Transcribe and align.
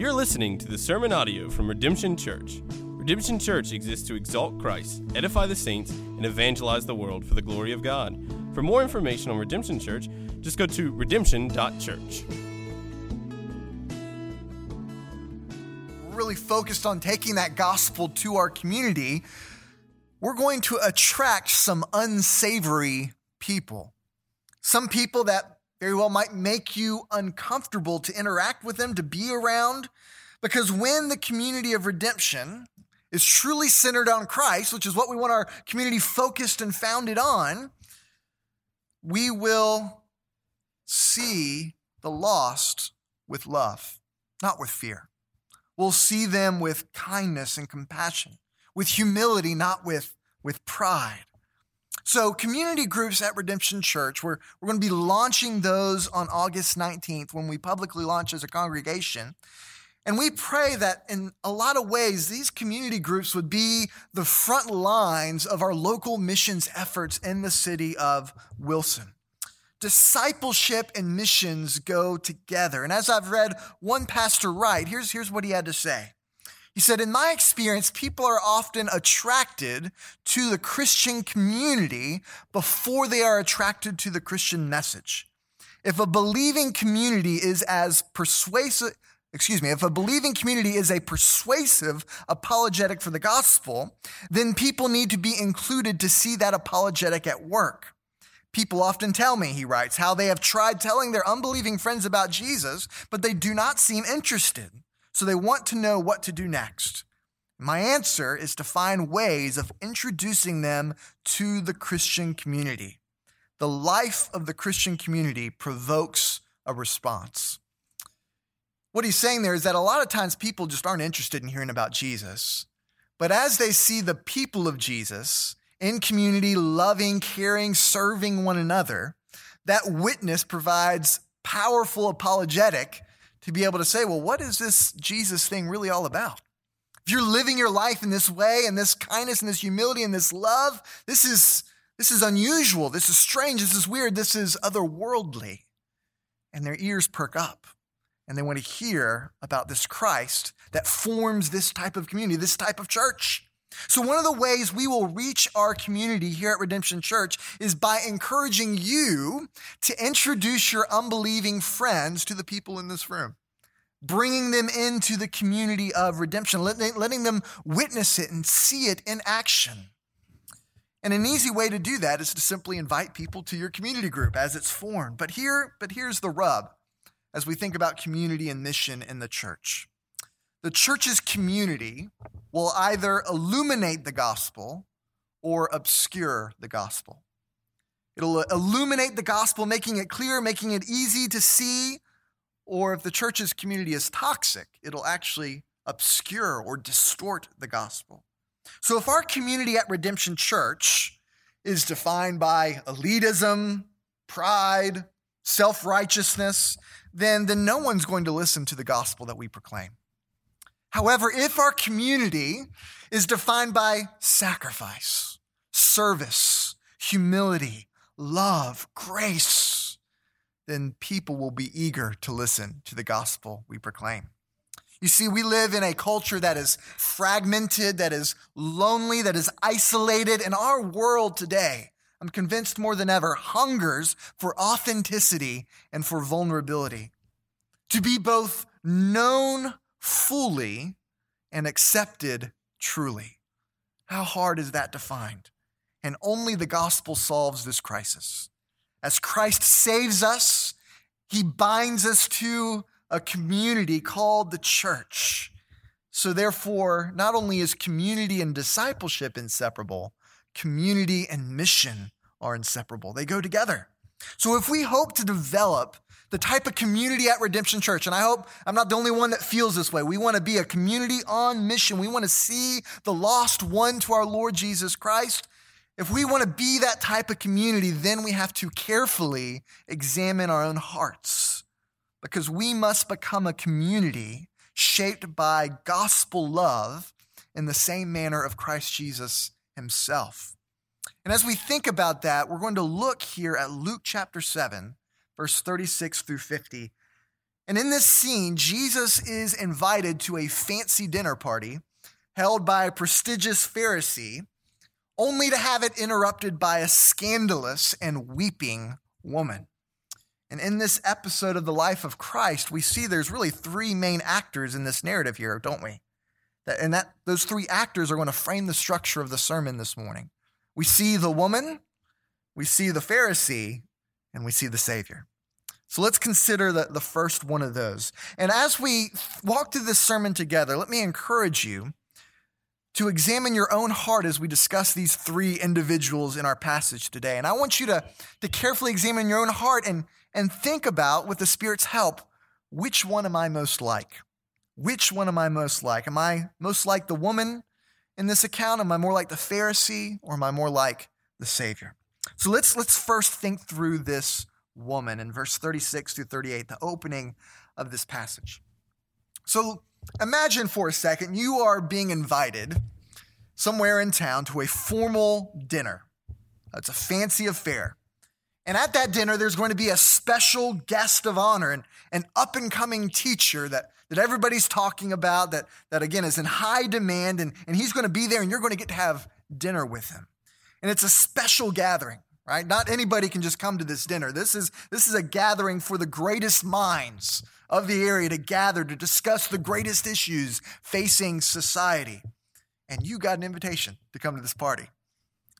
You're 0.00 0.14
listening 0.14 0.56
to 0.56 0.66
the 0.66 0.78
sermon 0.78 1.12
audio 1.12 1.50
from 1.50 1.68
Redemption 1.68 2.16
Church. 2.16 2.62
Redemption 2.70 3.38
Church 3.38 3.72
exists 3.72 4.08
to 4.08 4.14
exalt 4.14 4.58
Christ, 4.58 5.02
edify 5.14 5.44
the 5.44 5.54
saints, 5.54 5.90
and 5.90 6.24
evangelize 6.24 6.86
the 6.86 6.94
world 6.94 7.22
for 7.22 7.34
the 7.34 7.42
glory 7.42 7.72
of 7.72 7.82
God. 7.82 8.18
For 8.54 8.62
more 8.62 8.80
information 8.80 9.30
on 9.30 9.36
Redemption 9.36 9.78
Church, 9.78 10.08
just 10.40 10.56
go 10.56 10.64
to 10.64 10.90
redemption.church. 10.90 12.24
Really 16.08 16.34
focused 16.34 16.86
on 16.86 16.98
taking 16.98 17.34
that 17.34 17.54
gospel 17.54 18.08
to 18.08 18.36
our 18.36 18.48
community, 18.48 19.22
we're 20.18 20.32
going 20.32 20.62
to 20.62 20.78
attract 20.82 21.50
some 21.50 21.84
unsavory 21.92 23.12
people. 23.38 23.92
Some 24.62 24.88
people 24.88 25.24
that 25.24 25.59
very 25.80 25.94
well 25.94 26.10
might 26.10 26.34
make 26.34 26.76
you 26.76 27.06
uncomfortable 27.10 27.98
to 28.00 28.18
interact 28.18 28.62
with 28.62 28.76
them, 28.76 28.94
to 28.94 29.02
be 29.02 29.32
around. 29.32 29.88
Because 30.42 30.70
when 30.70 31.08
the 31.08 31.16
community 31.16 31.72
of 31.72 31.86
redemption 31.86 32.66
is 33.10 33.24
truly 33.24 33.68
centered 33.68 34.08
on 34.08 34.26
Christ, 34.26 34.72
which 34.72 34.86
is 34.86 34.94
what 34.94 35.08
we 35.08 35.16
want 35.16 35.32
our 35.32 35.48
community 35.66 35.98
focused 35.98 36.60
and 36.60 36.74
founded 36.74 37.18
on, 37.18 37.70
we 39.02 39.30
will 39.30 40.02
see 40.84 41.74
the 42.02 42.10
lost 42.10 42.92
with 43.26 43.46
love, 43.46 44.00
not 44.42 44.60
with 44.60 44.70
fear. 44.70 45.08
We'll 45.76 45.92
see 45.92 46.26
them 46.26 46.60
with 46.60 46.92
kindness 46.92 47.56
and 47.56 47.68
compassion, 47.68 48.38
with 48.74 48.88
humility, 48.88 49.54
not 49.54 49.84
with, 49.84 50.14
with 50.42 50.64
pride. 50.66 51.24
So, 52.12 52.32
community 52.32 52.86
groups 52.86 53.22
at 53.22 53.36
Redemption 53.36 53.82
Church, 53.82 54.24
we're, 54.24 54.38
we're 54.60 54.66
going 54.66 54.80
to 54.80 54.84
be 54.84 54.92
launching 54.92 55.60
those 55.60 56.08
on 56.08 56.26
August 56.28 56.76
19th 56.76 57.32
when 57.32 57.46
we 57.46 57.56
publicly 57.56 58.04
launch 58.04 58.34
as 58.34 58.42
a 58.42 58.48
congregation. 58.48 59.36
And 60.04 60.18
we 60.18 60.28
pray 60.32 60.74
that 60.74 61.04
in 61.08 61.30
a 61.44 61.52
lot 61.52 61.76
of 61.76 61.88
ways, 61.88 62.28
these 62.28 62.50
community 62.50 62.98
groups 62.98 63.32
would 63.36 63.48
be 63.48 63.90
the 64.12 64.24
front 64.24 64.72
lines 64.72 65.46
of 65.46 65.62
our 65.62 65.72
local 65.72 66.18
missions 66.18 66.68
efforts 66.74 67.18
in 67.18 67.42
the 67.42 67.50
city 67.52 67.96
of 67.96 68.34
Wilson. 68.58 69.12
Discipleship 69.78 70.90
and 70.96 71.14
missions 71.14 71.78
go 71.78 72.16
together. 72.16 72.82
And 72.82 72.92
as 72.92 73.08
I've 73.08 73.30
read 73.30 73.52
one 73.78 74.06
pastor 74.06 74.52
write, 74.52 74.88
here's, 74.88 75.12
here's 75.12 75.30
what 75.30 75.44
he 75.44 75.52
had 75.52 75.66
to 75.66 75.72
say. 75.72 76.14
He 76.74 76.80
said, 76.80 77.00
In 77.00 77.10
my 77.10 77.30
experience, 77.32 77.90
people 77.90 78.24
are 78.24 78.40
often 78.44 78.88
attracted 78.92 79.92
to 80.26 80.50
the 80.50 80.58
Christian 80.58 81.22
community 81.22 82.22
before 82.52 83.08
they 83.08 83.22
are 83.22 83.38
attracted 83.38 83.98
to 84.00 84.10
the 84.10 84.20
Christian 84.20 84.68
message. 84.68 85.28
If 85.84 85.98
a 85.98 86.06
believing 86.06 86.72
community 86.72 87.36
is 87.36 87.62
as 87.62 88.02
persuasive, 88.14 88.94
excuse 89.32 89.62
me, 89.62 89.70
if 89.70 89.82
a 89.82 89.90
believing 89.90 90.34
community 90.34 90.70
is 90.70 90.90
a 90.90 91.00
persuasive 91.00 92.04
apologetic 92.28 93.00
for 93.00 93.10
the 93.10 93.18
gospel, 93.18 93.96
then 94.30 94.54
people 94.54 94.88
need 94.88 95.10
to 95.10 95.18
be 95.18 95.34
included 95.40 95.98
to 96.00 96.08
see 96.08 96.36
that 96.36 96.54
apologetic 96.54 97.26
at 97.26 97.42
work. 97.42 97.94
People 98.52 98.82
often 98.82 99.12
tell 99.12 99.36
me, 99.36 99.48
he 99.48 99.64
writes, 99.64 99.96
how 99.96 100.14
they 100.14 100.26
have 100.26 100.40
tried 100.40 100.80
telling 100.80 101.12
their 101.12 101.26
unbelieving 101.28 101.78
friends 101.78 102.04
about 102.04 102.30
Jesus, 102.30 102.88
but 103.08 103.22
they 103.22 103.32
do 103.32 103.54
not 103.54 103.78
seem 103.78 104.04
interested. 104.04 104.70
So 105.12 105.24
they 105.24 105.34
want 105.34 105.66
to 105.66 105.76
know 105.76 105.98
what 105.98 106.22
to 106.24 106.32
do 106.32 106.46
next. 106.48 107.04
My 107.58 107.80
answer 107.80 108.34
is 108.36 108.54
to 108.54 108.64
find 108.64 109.10
ways 109.10 109.58
of 109.58 109.72
introducing 109.82 110.62
them 110.62 110.94
to 111.26 111.60
the 111.60 111.74
Christian 111.74 112.32
community. 112.32 113.00
The 113.58 113.68
life 113.68 114.30
of 114.32 114.46
the 114.46 114.54
Christian 114.54 114.96
community 114.96 115.50
provokes 115.50 116.40
a 116.64 116.72
response. 116.72 117.58
What 118.92 119.04
he's 119.04 119.16
saying 119.16 119.42
there 119.42 119.54
is 119.54 119.64
that 119.64 119.74
a 119.74 119.80
lot 119.80 120.00
of 120.00 120.08
times 120.08 120.34
people 120.34 120.66
just 120.66 120.86
aren't 120.86 121.02
interested 121.02 121.42
in 121.42 121.50
hearing 121.50 121.70
about 121.70 121.92
Jesus. 121.92 122.66
But 123.18 123.30
as 123.30 123.58
they 123.58 123.70
see 123.70 124.00
the 124.00 124.14
people 124.14 124.66
of 124.66 124.78
Jesus 124.78 125.54
in 125.80 126.00
community, 126.00 126.56
loving, 126.56 127.20
caring, 127.20 127.74
serving 127.74 128.44
one 128.44 128.56
another, 128.56 129.14
that 129.66 129.82
witness 129.86 130.42
provides 130.42 131.20
powerful 131.44 132.08
apologetic 132.08 133.02
to 133.42 133.52
be 133.52 133.64
able 133.64 133.78
to 133.78 133.84
say, 133.84 134.04
well, 134.04 134.20
what 134.20 134.40
is 134.40 134.58
this 134.58 134.92
Jesus 134.92 135.48
thing 135.48 135.68
really 135.68 135.90
all 135.90 136.06
about? 136.06 136.40
If 137.06 137.12
you're 137.12 137.22
living 137.22 137.58
your 137.58 137.70
life 137.70 138.02
in 138.02 138.10
this 138.10 138.30
way 138.30 138.64
and 138.66 138.76
this 138.76 138.94
kindness 138.94 139.40
and 139.40 139.48
this 139.48 139.60
humility 139.60 140.02
and 140.02 140.12
this 140.12 140.32
love, 140.32 140.82
this 141.06 141.24
is, 141.24 141.64
this 141.98 142.10
is 142.10 142.22
unusual. 142.22 142.90
This 142.90 143.08
is 143.08 143.16
strange. 143.16 143.60
This 143.60 143.74
is 143.74 143.88
weird. 143.88 144.14
This 144.14 144.36
is 144.36 144.56
otherworldly. 144.62 145.60
And 146.52 146.64
their 146.64 146.76
ears 146.78 147.08
perk 147.08 147.36
up 147.36 147.66
and 148.28 148.38
they 148.38 148.42
want 148.42 148.58
to 148.58 148.64
hear 148.64 149.32
about 149.42 149.68
this 149.68 149.86
Christ 149.86 150.52
that 150.70 150.86
forms 150.86 151.50
this 151.50 151.72
type 151.72 151.96
of 151.96 152.06
community, 152.06 152.36
this 152.36 152.56
type 152.56 152.78
of 152.78 152.86
church. 152.86 153.49
So, 153.88 154.02
one 154.02 154.18
of 154.18 154.24
the 154.24 154.32
ways 154.32 154.72
we 154.72 154.86
will 154.86 155.06
reach 155.06 155.48
our 155.54 155.74
community 155.74 156.30
here 156.30 156.50
at 156.52 156.60
Redemption 156.60 157.00
Church 157.00 157.38
is 157.60 157.74
by 157.74 158.00
encouraging 158.06 158.76
you 158.78 159.48
to 159.82 160.04
introduce 160.04 160.72
your 160.72 160.86
unbelieving 160.90 161.60
friends 161.60 162.24
to 162.26 162.34
the 162.34 162.44
people 162.44 162.78
in 162.78 162.88
this 162.88 163.08
room, 163.08 163.36
bringing 164.02 164.50
them 164.50 164.68
into 164.68 165.16
the 165.16 165.28
community 165.28 165.92
of 165.92 166.18
redemption, 166.18 166.62
letting, 166.62 167.22
them 167.22 167.42
witness 167.64 168.18
it 168.18 168.30
and 168.30 168.44
see 168.44 168.86
it 168.86 169.02
in 169.06 169.20
action. 169.24 169.90
And 171.02 171.14
an 171.14 171.24
easy 171.24 171.50
way 171.50 171.68
to 171.70 171.78
do 171.78 171.96
that 171.98 172.20
is 172.20 172.34
to 172.34 172.40
simply 172.40 172.76
invite 172.76 173.14
people 173.14 173.42
to 173.44 173.56
your 173.56 173.70
community 173.70 174.10
group 174.10 174.36
as 174.36 174.54
it's 174.54 174.70
formed. 174.70 175.16
But 175.16 175.32
here, 175.32 175.74
but 175.80 175.92
here's 175.92 176.20
the 176.20 176.28
rub 176.28 176.70
as 177.32 177.46
we 177.46 177.54
think 177.54 177.74
about 177.74 177.96
community 177.96 178.50
and 178.50 178.62
mission 178.62 179.02
in 179.02 179.20
the 179.20 179.28
church 179.28 179.88
the 180.62 180.70
church's 180.70 181.20
community 181.20 182.08
will 182.52 182.72
either 182.76 183.22
illuminate 183.28 184.04
the 184.04 184.12
gospel 184.12 184.86
or 185.42 185.68
obscure 185.72 186.52
the 186.60 186.68
gospel. 186.68 187.22
It'll 188.16 188.42
illuminate 188.42 189.16
the 189.16 189.22
gospel, 189.22 189.64
making 189.64 189.96
it 189.96 190.10
clear, 190.10 190.40
making 190.40 190.72
it 190.72 190.84
easy 190.84 191.28
to 191.28 191.40
see. 191.40 191.98
Or 192.66 192.92
if 192.92 193.02
the 193.02 193.10
church's 193.10 193.52
community 193.52 193.94
is 193.94 194.10
toxic, 194.10 194.68
it'll 194.82 195.06
actually 195.06 195.64
obscure 195.86 196.60
or 196.60 196.76
distort 196.76 197.48
the 197.58 197.66
gospel. 197.66 198.24
So 198.82 198.98
if 198.98 199.08
our 199.08 199.22
community 199.22 199.76
at 199.76 199.88
Redemption 199.88 200.36
Church 200.36 201.18
is 201.64 201.84
defined 201.84 202.38
by 202.40 202.82
elitism, 202.86 203.84
pride, 204.26 205.04
self 205.42 205.84
righteousness, 205.84 206.76
then, 207.12 207.46
then 207.46 207.64
no 207.64 207.78
one's 207.78 208.04
going 208.04 208.24
to 208.26 208.32
listen 208.32 208.64
to 208.66 208.74
the 208.74 208.84
gospel 208.84 209.26
that 209.26 209.36
we 209.36 209.48
proclaim. 209.48 209.90
However, 210.90 211.30
if 211.34 211.58
our 211.58 211.72
community 211.72 212.62
is 213.10 213.26
defined 213.26 213.74
by 213.74 214.02
sacrifice, 214.18 215.38
service, 215.72 216.74
humility, 216.98 217.88
love, 218.16 218.86
grace, 218.94 219.98
then 220.66 220.94
people 221.00 221.36
will 221.36 221.50
be 221.50 221.70
eager 221.74 222.14
to 222.20 222.32
listen 222.32 222.82
to 222.84 222.94
the 222.94 223.04
gospel 223.04 223.64
we 223.68 223.78
proclaim. 223.78 224.30
You 225.00 225.08
see, 225.08 225.28
we 225.28 225.42
live 225.42 225.72
in 225.74 225.82
a 225.82 225.94
culture 225.94 226.38
that 226.40 226.56
is 226.56 226.76
fragmented, 226.96 227.98
that 227.98 228.12
is 228.12 228.34
lonely, 228.54 229.22
that 229.22 229.34
is 229.34 229.50
isolated, 229.62 230.42
and 230.42 230.54
our 230.54 230.82
world 230.82 231.36
today, 231.36 231.92
I'm 232.20 232.28
convinced 232.28 232.78
more 232.78 232.94
than 232.94 233.08
ever, 233.08 233.34
hungers 233.34 234.14
for 234.38 234.58
authenticity 234.60 235.66
and 235.90 236.04
for 236.04 236.20
vulnerability. 236.20 237.12
To 237.90 238.02
be 238.02 238.18
both 238.18 238.66
known 238.84 239.74
fully 240.00 240.96
and 241.52 241.66
accepted 241.66 242.52
truly. 242.80 243.38
How 244.06 244.24
hard 244.24 244.58
is 244.58 244.72
that 244.72 244.90
to 244.92 244.98
find? 244.98 245.50
And 246.02 246.16
only 246.22 246.54
the 246.54 246.66
gospel 246.66 247.14
solves 247.14 247.64
this 247.64 247.80
crisis. 247.80 248.48
As 249.02 249.18
Christ 249.18 249.62
saves 249.62 250.22
us, 250.22 250.74
he 251.28 251.42
binds 251.42 252.04
us 252.04 252.26
to 252.28 252.84
a 253.10 253.20
community 253.20 254.00
called 254.00 254.50
the 254.50 254.58
church. 254.58 255.52
So, 256.10 256.32
therefore, 256.32 257.12
not 257.14 257.34
only 257.34 257.60
is 257.60 257.74
community 257.74 258.40
and 258.40 258.54
discipleship 258.54 259.38
inseparable, 259.38 260.12
community 260.54 261.26
and 261.30 261.56
mission 261.56 262.10
are 262.40 262.56
inseparable. 262.56 263.12
They 263.12 263.24
go 263.24 263.40
together. 263.40 263.88
So, 264.36 264.56
if 264.56 264.68
we 264.68 264.82
hope 264.82 265.12
to 265.14 265.24
develop 265.24 265.96
the 266.30 266.38
type 266.38 266.66
of 266.66 266.74
community 266.74 267.28
at 267.28 267.40
Redemption 267.40 267.80
Church. 267.80 268.06
And 268.06 268.14
I 268.14 268.22
hope 268.22 268.48
I'm 268.66 268.74
not 268.74 268.88
the 268.88 268.96
only 268.96 269.10
won 269.10 269.30
that 269.30 269.42
feels 269.42 269.74
this 269.74 269.92
way. 269.92 270.02
We 270.02 270.16
want 270.16 270.36
to 270.36 270.42
be 270.42 270.58
a 270.58 270.64
community 270.64 271.18
on 271.26 271.66
mission. 271.66 271.98
We 271.98 272.08
want 272.08 272.24
to 272.24 272.28
see 272.28 272.80
the 273.04 273.12
lost 273.12 273.62
one 273.62 274.00
to 274.00 274.12
our 274.12 274.26
Lord 274.26 274.54
Jesus 274.54 274.96
Christ. 274.96 275.48
If 275.98 276.10
we 276.10 276.24
want 276.24 276.42
to 276.42 276.48
be 276.48 276.78
that 276.78 277.00
type 277.00 277.30
of 277.30 277.38
community, 277.38 277.90
then 277.90 278.22
we 278.22 278.32
have 278.32 278.54
to 278.54 278.70
carefully 278.70 279.62
examine 279.86 280.48
our 280.48 280.62
own 280.62 280.76
hearts 280.76 281.64
because 282.22 282.48
we 282.48 282.72
must 282.72 283.08
become 283.08 283.46
a 283.46 283.52
community 283.52 284.48
shaped 284.72 285.34
by 285.36 285.68
gospel 285.84 286.48
love 286.48 287.12
in 287.54 287.66
the 287.66 287.74
same 287.74 288.12
manner 288.12 288.42
of 288.42 288.56
Christ 288.56 288.94
Jesus 288.94 289.50
himself. 289.76 290.56
And 291.24 291.34
as 291.34 291.44
we 291.44 291.54
think 291.54 291.86
about 291.86 292.22
that, 292.22 292.48
we're 292.48 292.58
going 292.58 292.76
to 292.76 292.82
look 292.82 293.22
here 293.22 293.56
at 293.56 293.70
Luke 293.70 294.02
chapter 294.04 294.40
7 294.40 294.94
verse 295.40 295.62
36 295.62 296.20
through 296.20 296.36
50. 296.36 296.92
And 297.66 297.78
in 297.78 297.88
this 297.88 298.04
scene, 298.04 298.56
Jesus 298.56 299.26
is 299.26 299.54
invited 299.54 300.20
to 300.20 300.36
a 300.36 300.48
fancy 300.48 301.06
dinner 301.06 301.34
party 301.34 301.78
held 302.36 302.66
by 302.66 302.84
a 302.84 302.92
prestigious 302.92 303.66
Pharisee, 303.66 304.40
only 305.16 305.48
to 305.48 305.56
have 305.56 305.82
it 305.82 305.98
interrupted 305.98 306.58
by 306.58 306.80
a 306.80 306.88
scandalous 306.88 307.94
and 308.02 308.28
weeping 308.28 308.98
woman. 309.22 309.66
And 310.50 310.60
in 310.60 310.76
this 310.76 311.00
episode 311.06 311.56
of 311.56 311.64
the 311.64 311.72
life 311.72 312.04
of 312.04 312.18
Christ, 312.18 312.70
we 312.70 312.82
see 312.82 313.06
there's 313.06 313.30
really 313.30 313.48
three 313.48 313.94
main 313.94 314.20
actors 314.22 314.74
in 314.74 314.84
this 314.84 315.02
narrative 315.02 315.38
here, 315.38 315.58
don't 315.58 315.82
we? 315.82 316.00
And 316.66 316.92
that 316.92 317.14
those 317.24 317.44
three 317.44 317.66
actors 317.70 318.10
are 318.10 318.16
going 318.16 318.26
to 318.26 318.32
frame 318.32 318.66
the 318.66 318.74
structure 318.74 319.22
of 319.22 319.30
the 319.30 319.38
sermon 319.38 319.78
this 319.78 319.96
morning. 319.96 320.28
We 320.76 320.84
see 320.84 321.16
the 321.16 321.30
woman, 321.30 321.80
we 322.54 322.66
see 322.66 322.90
the 322.90 323.00
Pharisee, 323.00 323.84
and 324.34 324.44
we 324.44 324.52
see 324.52 324.66
the 324.66 324.78
Savior. 324.78 325.26
So 325.90 326.02
let's 326.02 326.18
consider 326.18 326.70
the, 326.70 326.86
the 326.88 327.00
first 327.00 327.42
one 327.42 327.62
of 327.62 327.74
those. 327.74 328.12
And 328.38 328.52
as 328.52 328.78
we 328.78 329.08
walk 329.42 329.72
through 329.72 329.86
this 329.86 329.98
sermon 329.98 330.34
together, 330.34 330.76
let 330.76 330.88
me 330.88 331.02
encourage 331.02 331.64
you 331.64 331.94
to 332.94 333.08
examine 333.08 333.56
your 333.56 333.72
own 333.74 333.90
heart 333.90 334.24
as 334.24 334.38
we 334.38 334.46
discuss 334.46 334.94
these 334.94 335.16
three 335.16 335.58
individuals 335.58 336.36
in 336.36 336.46
our 336.46 336.54
passage 336.54 337.10
today. 337.10 337.38
And 337.38 337.46
I 337.46 337.54
want 337.54 337.80
you 337.80 337.86
to, 337.86 338.04
to 338.40 338.48
carefully 338.48 338.92
examine 338.92 339.28
your 339.28 339.40
own 339.40 339.48
heart 339.48 339.84
and, 339.84 340.04
and 340.32 340.52
think 340.52 340.86
about, 340.86 341.26
with 341.26 341.38
the 341.38 341.46
Spirit's 341.46 341.86
help, 341.86 342.20
which 342.70 343.04
one 343.04 343.26
am 343.26 343.34
I 343.34 343.48
most 343.48 343.82
like? 343.82 344.18
Which 344.76 345.10
one 345.10 345.26
am 345.26 345.38
I 345.38 345.48
most 345.48 345.82
like? 345.82 346.06
Am 346.06 346.16
I 346.16 346.50
most 346.60 346.86
like 346.86 347.08
the 347.08 347.16
woman 347.16 347.64
in 348.16 348.28
this 348.28 348.44
account? 348.44 348.80
Am 348.80 348.92
I 348.92 348.96
more 348.96 349.12
like 349.12 349.28
the 349.28 349.34
Pharisee 349.34 350.20
or 350.22 350.34
am 350.34 350.44
I 350.44 350.52
more 350.52 350.70
like 350.70 351.08
the 351.40 351.46
Savior? 351.46 351.96
So 352.36 352.48
let's, 352.48 352.76
let's 352.76 352.96
first 352.96 353.32
think 353.32 353.62
through 353.62 353.98
this 353.98 354.46
woman 354.74 355.20
in 355.20 355.32
verse 355.32 355.58
36 355.58 356.14
through 356.14 356.24
38, 356.24 356.68
the 356.68 356.78
opening 356.80 357.34
of 357.76 357.90
this 357.90 358.04
passage. 358.04 358.62
So 359.44 359.82
imagine 360.20 360.68
for 360.68 360.88
a 360.88 360.92
second 360.92 361.36
you 361.36 361.56
are 361.56 361.80
being 361.80 362.10
invited 362.10 362.76
somewhere 363.54 364.00
in 364.00 364.10
town 364.10 364.44
to 364.46 364.60
a 364.60 364.66
formal 364.66 365.52
dinner. 365.66 366.02
It's 366.74 366.88
a 366.88 366.94
fancy 366.94 367.46
affair. 367.46 367.96
And 368.66 368.76
at 368.76 368.92
that 368.92 369.12
dinner, 369.12 369.36
there's 369.36 369.56
going 369.56 369.70
to 369.70 369.76
be 369.76 369.88
a 369.88 369.96
special 369.96 370.74
guest 370.74 371.26
of 371.26 371.36
honor, 371.36 371.72
and 371.72 371.82
an 372.12 372.24
up 372.36 372.56
and 372.56 372.70
coming 372.70 373.08
teacher 373.08 373.68
that, 373.68 373.90
that 374.08 374.18
everybody's 374.18 374.68
talking 374.68 375.12
about, 375.12 375.50
that, 375.50 375.66
that 375.90 376.02
again 376.02 376.24
is 376.24 376.38
in 376.38 376.44
high 376.44 376.86
demand, 376.86 377.40
and, 377.40 377.52
and 377.66 377.76
he's 377.76 377.92
going 377.92 378.04
to 378.04 378.10
be 378.10 378.26
there, 378.26 378.42
and 378.42 378.50
you're 378.50 378.60
going 378.60 378.70
to 378.70 378.76
get 378.76 378.88
to 378.88 378.94
have 378.94 379.28
dinner 379.56 379.84
with 379.84 380.10
him. 380.10 380.26
And 380.82 380.90
it's 380.90 381.02
a 381.02 381.08
special 381.08 381.72
gathering 381.72 382.20
right? 382.50 382.66
Not 382.66 382.90
anybody 382.90 383.28
can 383.28 383.42
just 383.42 383.60
come 383.60 383.78
to 383.78 383.84
this 383.84 384.04
dinner. 384.04 384.32
This 384.32 384.56
is, 384.56 384.72
this 384.90 385.06
is 385.06 385.14
a 385.14 385.22
gathering 385.22 385.78
for 385.78 385.96
the 385.96 386.04
greatest 386.04 386.64
minds 386.64 387.44
of 387.70 387.86
the 387.86 388.02
area 388.02 388.28
to 388.28 388.38
gather 388.38 388.82
to 388.82 388.96
discuss 388.96 389.46
the 389.46 389.56
greatest 389.56 390.04
issues 390.04 390.60
facing 390.82 391.40
society. 391.40 392.22
And 392.88 393.06
you 393.06 393.20
got 393.20 393.38
an 393.38 393.44
invitation 393.44 393.98
to 394.12 394.18
come 394.18 394.34
to 394.34 394.42
this 394.42 394.52
party. 394.52 394.88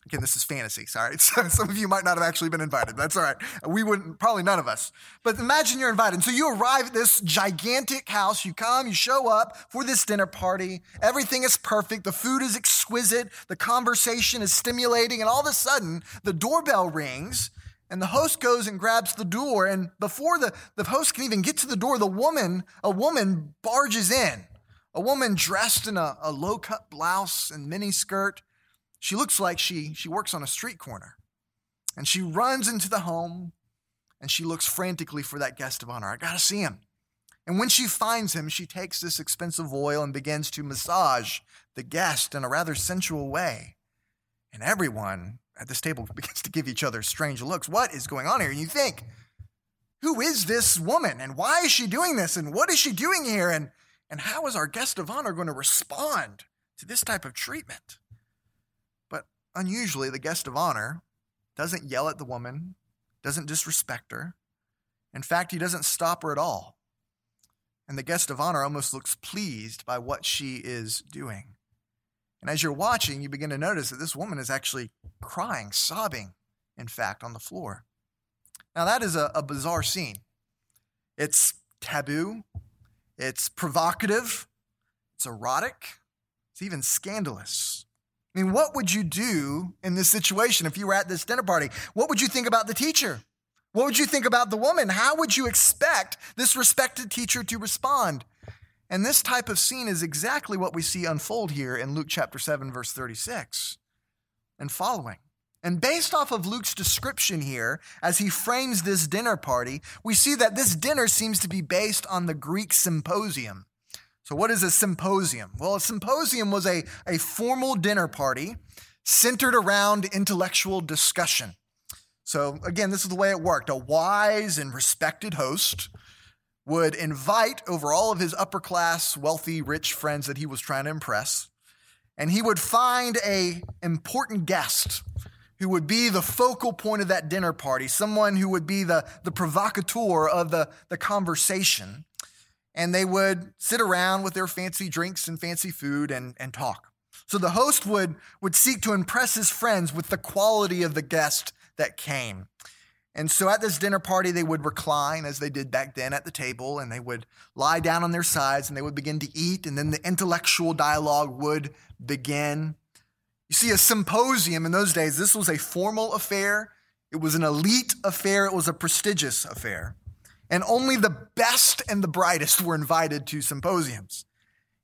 Again, 0.06 0.20
this 0.20 0.34
is 0.34 0.44
fantasy. 0.44 0.86
Sorry. 0.86 1.18
Some 1.18 1.68
of 1.68 1.76
you 1.76 1.88
might 1.88 2.04
not 2.04 2.16
have 2.16 2.26
actually 2.26 2.50
been 2.50 2.60
invited. 2.60 2.96
That's 2.96 3.16
all 3.16 3.22
right. 3.22 3.36
We 3.66 3.82
wouldn't, 3.82 4.18
probably 4.18 4.42
none 4.42 4.58
of 4.58 4.66
us. 4.66 4.92
But 5.22 5.38
imagine 5.38 5.78
you're 5.78 5.90
invited. 5.90 6.14
And 6.14 6.24
so 6.24 6.30
you 6.30 6.52
arrive 6.54 6.88
at 6.88 6.94
this 6.94 7.20
gigantic 7.20 8.08
house. 8.08 8.44
You 8.44 8.54
come, 8.54 8.86
you 8.86 8.94
show 8.94 9.28
up 9.28 9.56
for 9.68 9.84
this 9.84 10.04
dinner 10.04 10.26
party. 10.26 10.80
Everything 11.02 11.42
is 11.42 11.56
perfect. 11.56 12.04
The 12.04 12.12
food 12.12 12.42
is 12.42 12.56
exquisite. 12.56 13.28
The 13.48 13.56
conversation 13.56 14.42
is 14.42 14.52
stimulating. 14.52 15.20
And 15.20 15.28
all 15.28 15.40
of 15.40 15.46
a 15.46 15.52
sudden, 15.52 16.02
the 16.24 16.32
doorbell 16.32 16.88
rings 16.88 17.50
and 17.90 18.00
the 18.00 18.06
host 18.06 18.40
goes 18.40 18.66
and 18.66 18.78
grabs 18.78 19.14
the 19.14 19.24
door. 19.24 19.66
And 19.66 19.90
before 19.98 20.38
the, 20.38 20.52
the 20.76 20.84
host 20.84 21.14
can 21.14 21.24
even 21.24 21.42
get 21.42 21.58
to 21.58 21.66
the 21.66 21.76
door, 21.76 21.98
the 21.98 22.06
woman, 22.06 22.64
a 22.82 22.90
woman 22.90 23.54
barges 23.62 24.10
in. 24.10 24.44
A 24.94 25.00
woman 25.00 25.34
dressed 25.36 25.86
in 25.86 25.96
a, 25.96 26.16
a 26.22 26.32
low 26.32 26.58
cut 26.58 26.90
blouse 26.90 27.50
and 27.50 27.68
mini 27.68 27.92
skirt 27.92 28.42
she 29.00 29.16
looks 29.16 29.40
like 29.40 29.58
she, 29.58 29.94
she 29.94 30.08
works 30.08 30.34
on 30.34 30.42
a 30.42 30.46
street 30.46 30.78
corner. 30.78 31.16
And 31.96 32.06
she 32.06 32.20
runs 32.20 32.68
into 32.68 32.88
the 32.88 33.00
home 33.00 33.52
and 34.20 34.30
she 34.30 34.44
looks 34.44 34.66
frantically 34.66 35.22
for 35.22 35.38
that 35.38 35.56
guest 35.56 35.82
of 35.82 35.90
honor. 35.90 36.12
I 36.12 36.16
got 36.16 36.34
to 36.34 36.38
see 36.38 36.60
him. 36.60 36.80
And 37.46 37.58
when 37.58 37.70
she 37.70 37.86
finds 37.86 38.34
him, 38.34 38.48
she 38.48 38.66
takes 38.66 39.00
this 39.00 39.18
expensive 39.18 39.72
oil 39.72 40.04
and 40.04 40.12
begins 40.12 40.50
to 40.52 40.62
massage 40.62 41.40
the 41.74 41.82
guest 41.82 42.34
in 42.34 42.44
a 42.44 42.48
rather 42.48 42.74
sensual 42.74 43.28
way. 43.28 43.76
And 44.52 44.62
everyone 44.62 45.38
at 45.58 45.68
this 45.68 45.80
table 45.80 46.06
begins 46.14 46.42
to 46.42 46.50
give 46.50 46.68
each 46.68 46.84
other 46.84 47.02
strange 47.02 47.42
looks. 47.42 47.68
What 47.68 47.94
is 47.94 48.06
going 48.06 48.26
on 48.26 48.40
here? 48.40 48.50
And 48.50 48.60
you 48.60 48.66
think, 48.66 49.04
who 50.02 50.20
is 50.20 50.44
this 50.44 50.78
woman? 50.78 51.20
And 51.20 51.36
why 51.36 51.62
is 51.64 51.72
she 51.72 51.86
doing 51.86 52.16
this? 52.16 52.36
And 52.36 52.54
what 52.54 52.70
is 52.70 52.78
she 52.78 52.92
doing 52.92 53.24
here? 53.24 53.50
And, 53.50 53.70
and 54.10 54.20
how 54.20 54.46
is 54.46 54.54
our 54.54 54.66
guest 54.66 54.98
of 54.98 55.10
honor 55.10 55.32
going 55.32 55.46
to 55.46 55.52
respond 55.52 56.44
to 56.78 56.86
this 56.86 57.00
type 57.00 57.24
of 57.24 57.32
treatment? 57.32 57.98
Unusually, 59.54 60.10
the 60.10 60.18
guest 60.18 60.46
of 60.46 60.56
honor 60.56 61.02
doesn't 61.56 61.84
yell 61.84 62.08
at 62.08 62.18
the 62.18 62.24
woman, 62.24 62.74
doesn't 63.22 63.46
disrespect 63.46 64.12
her. 64.12 64.34
In 65.12 65.22
fact, 65.22 65.52
he 65.52 65.58
doesn't 65.58 65.84
stop 65.84 66.22
her 66.22 66.32
at 66.32 66.38
all. 66.38 66.76
And 67.88 67.98
the 67.98 68.02
guest 68.04 68.30
of 68.30 68.40
honor 68.40 68.62
almost 68.62 68.94
looks 68.94 69.16
pleased 69.16 69.84
by 69.84 69.98
what 69.98 70.24
she 70.24 70.56
is 70.56 71.02
doing. 71.10 71.56
And 72.40 72.48
as 72.48 72.62
you're 72.62 72.72
watching, 72.72 73.20
you 73.20 73.28
begin 73.28 73.50
to 73.50 73.58
notice 73.58 73.90
that 73.90 73.98
this 73.98 74.16
woman 74.16 74.38
is 74.38 74.48
actually 74.48 74.90
crying, 75.20 75.72
sobbing, 75.72 76.34
in 76.78 76.88
fact, 76.88 77.22
on 77.22 77.32
the 77.32 77.40
floor. 77.40 77.84
Now, 78.74 78.84
that 78.84 79.02
is 79.02 79.16
a, 79.16 79.30
a 79.34 79.42
bizarre 79.42 79.82
scene. 79.82 80.18
It's 81.18 81.54
taboo, 81.80 82.44
it's 83.18 83.48
provocative, 83.48 84.46
it's 85.16 85.26
erotic, 85.26 85.98
it's 86.52 86.62
even 86.62 86.82
scandalous. 86.82 87.84
I 88.34 88.42
mean, 88.42 88.52
what 88.52 88.74
would 88.74 88.92
you 88.92 89.02
do 89.02 89.74
in 89.82 89.94
this 89.94 90.08
situation 90.08 90.66
if 90.66 90.78
you 90.78 90.86
were 90.86 90.94
at 90.94 91.08
this 91.08 91.24
dinner 91.24 91.42
party? 91.42 91.68
What 91.94 92.08
would 92.08 92.20
you 92.20 92.28
think 92.28 92.46
about 92.46 92.66
the 92.66 92.74
teacher? 92.74 93.20
What 93.72 93.86
would 93.86 93.98
you 93.98 94.06
think 94.06 94.26
about 94.26 94.50
the 94.50 94.56
woman? 94.56 94.88
How 94.88 95.16
would 95.16 95.36
you 95.36 95.46
expect 95.46 96.16
this 96.36 96.56
respected 96.56 97.10
teacher 97.10 97.42
to 97.44 97.58
respond? 97.58 98.24
And 98.88 99.04
this 99.04 99.22
type 99.22 99.48
of 99.48 99.58
scene 99.58 99.86
is 99.86 100.02
exactly 100.02 100.56
what 100.56 100.74
we 100.74 100.82
see 100.82 101.04
unfold 101.04 101.52
here 101.52 101.76
in 101.76 101.94
Luke 101.94 102.08
chapter 102.08 102.38
7, 102.38 102.72
verse 102.72 102.92
36 102.92 103.78
and 104.60 104.70
following. 104.70 105.16
And 105.62 105.80
based 105.80 106.14
off 106.14 106.32
of 106.32 106.46
Luke's 106.46 106.74
description 106.74 107.42
here, 107.42 107.80
as 108.02 108.18
he 108.18 108.30
frames 108.30 108.82
this 108.82 109.06
dinner 109.06 109.36
party, 109.36 109.82
we 110.02 110.14
see 110.14 110.34
that 110.36 110.56
this 110.56 110.74
dinner 110.74 111.06
seems 111.06 111.38
to 111.40 111.48
be 111.48 111.60
based 111.60 112.06
on 112.06 112.26
the 112.26 112.34
Greek 112.34 112.72
symposium. 112.72 113.66
So, 114.30 114.36
what 114.36 114.52
is 114.52 114.62
a 114.62 114.70
symposium? 114.70 115.50
Well, 115.58 115.74
a 115.74 115.80
symposium 115.80 116.52
was 116.52 116.64
a, 116.64 116.84
a 117.04 117.18
formal 117.18 117.74
dinner 117.74 118.06
party 118.06 118.54
centered 119.04 119.56
around 119.56 120.04
intellectual 120.04 120.80
discussion. 120.80 121.56
So, 122.22 122.60
again, 122.64 122.90
this 122.90 123.02
is 123.02 123.08
the 123.08 123.16
way 123.16 123.30
it 123.30 123.40
worked. 123.40 123.68
A 123.68 123.74
wise 123.74 124.56
and 124.56 124.72
respected 124.72 125.34
host 125.34 125.88
would 126.64 126.94
invite 126.94 127.62
over 127.66 127.92
all 127.92 128.12
of 128.12 128.20
his 128.20 128.32
upper 128.34 128.60
class, 128.60 129.16
wealthy, 129.16 129.62
rich 129.62 129.94
friends 129.94 130.28
that 130.28 130.38
he 130.38 130.46
was 130.46 130.60
trying 130.60 130.84
to 130.84 130.90
impress, 130.90 131.48
and 132.16 132.30
he 132.30 132.40
would 132.40 132.60
find 132.60 133.18
a 133.26 133.62
important 133.82 134.46
guest 134.46 135.02
who 135.58 135.68
would 135.68 135.88
be 135.88 136.08
the 136.08 136.22
focal 136.22 136.72
point 136.72 137.02
of 137.02 137.08
that 137.08 137.28
dinner 137.28 137.52
party, 137.52 137.88
someone 137.88 138.36
who 138.36 138.48
would 138.48 138.66
be 138.66 138.84
the, 138.84 139.04
the 139.24 139.32
provocateur 139.32 140.28
of 140.28 140.52
the, 140.52 140.68
the 140.88 140.96
conversation 140.96 142.04
and 142.74 142.94
they 142.94 143.04
would 143.04 143.52
sit 143.58 143.80
around 143.80 144.22
with 144.22 144.34
their 144.34 144.46
fancy 144.46 144.88
drinks 144.88 145.28
and 145.28 145.40
fancy 145.40 145.70
food 145.70 146.10
and, 146.10 146.34
and 146.38 146.54
talk. 146.54 146.92
So 147.26 147.38
the 147.38 147.50
host 147.50 147.86
would, 147.86 148.16
would 148.40 148.54
seek 148.54 148.80
to 148.82 148.92
impress 148.92 149.34
his 149.34 149.50
friends 149.50 149.94
with 149.94 150.08
the 150.08 150.16
quality 150.16 150.82
of 150.82 150.94
the 150.94 151.02
guest 151.02 151.52
that 151.76 151.96
came. 151.96 152.46
And 153.14 153.30
so 153.30 153.48
at 153.48 153.60
this 153.60 153.78
dinner 153.78 153.98
party, 153.98 154.30
they 154.30 154.42
would 154.42 154.64
recline 154.64 155.24
as 155.24 155.40
they 155.40 155.50
did 155.50 155.70
back 155.70 155.94
then 155.94 156.12
at 156.12 156.24
the 156.24 156.30
table, 156.30 156.78
and 156.78 156.92
they 156.92 157.00
would 157.00 157.26
lie 157.56 157.80
down 157.80 158.04
on 158.04 158.12
their 158.12 158.22
sides 158.22 158.68
and 158.68 158.76
they 158.76 158.82
would 158.82 158.94
begin 158.94 159.18
to 159.18 159.28
eat, 159.36 159.66
and 159.66 159.76
then 159.76 159.90
the 159.90 160.06
intellectual 160.06 160.74
dialogue 160.74 161.40
would 161.40 161.70
begin. 162.04 162.76
You 163.48 163.54
see, 163.54 163.70
a 163.70 163.78
symposium 163.78 164.64
in 164.64 164.70
those 164.70 164.92
days, 164.92 165.18
this 165.18 165.34
was 165.34 165.48
a 165.48 165.58
formal 165.58 166.12
affair, 166.14 166.70
it 167.10 167.20
was 167.20 167.34
an 167.34 167.42
elite 167.42 167.94
affair, 168.04 168.46
it 168.46 168.54
was 168.54 168.68
a 168.68 168.72
prestigious 168.72 169.44
affair 169.44 169.96
and 170.50 170.64
only 170.66 170.96
the 170.96 171.16
best 171.36 171.82
and 171.88 172.02
the 172.02 172.08
brightest 172.08 172.60
were 172.60 172.74
invited 172.74 173.26
to 173.28 173.40
symposiums. 173.40 174.24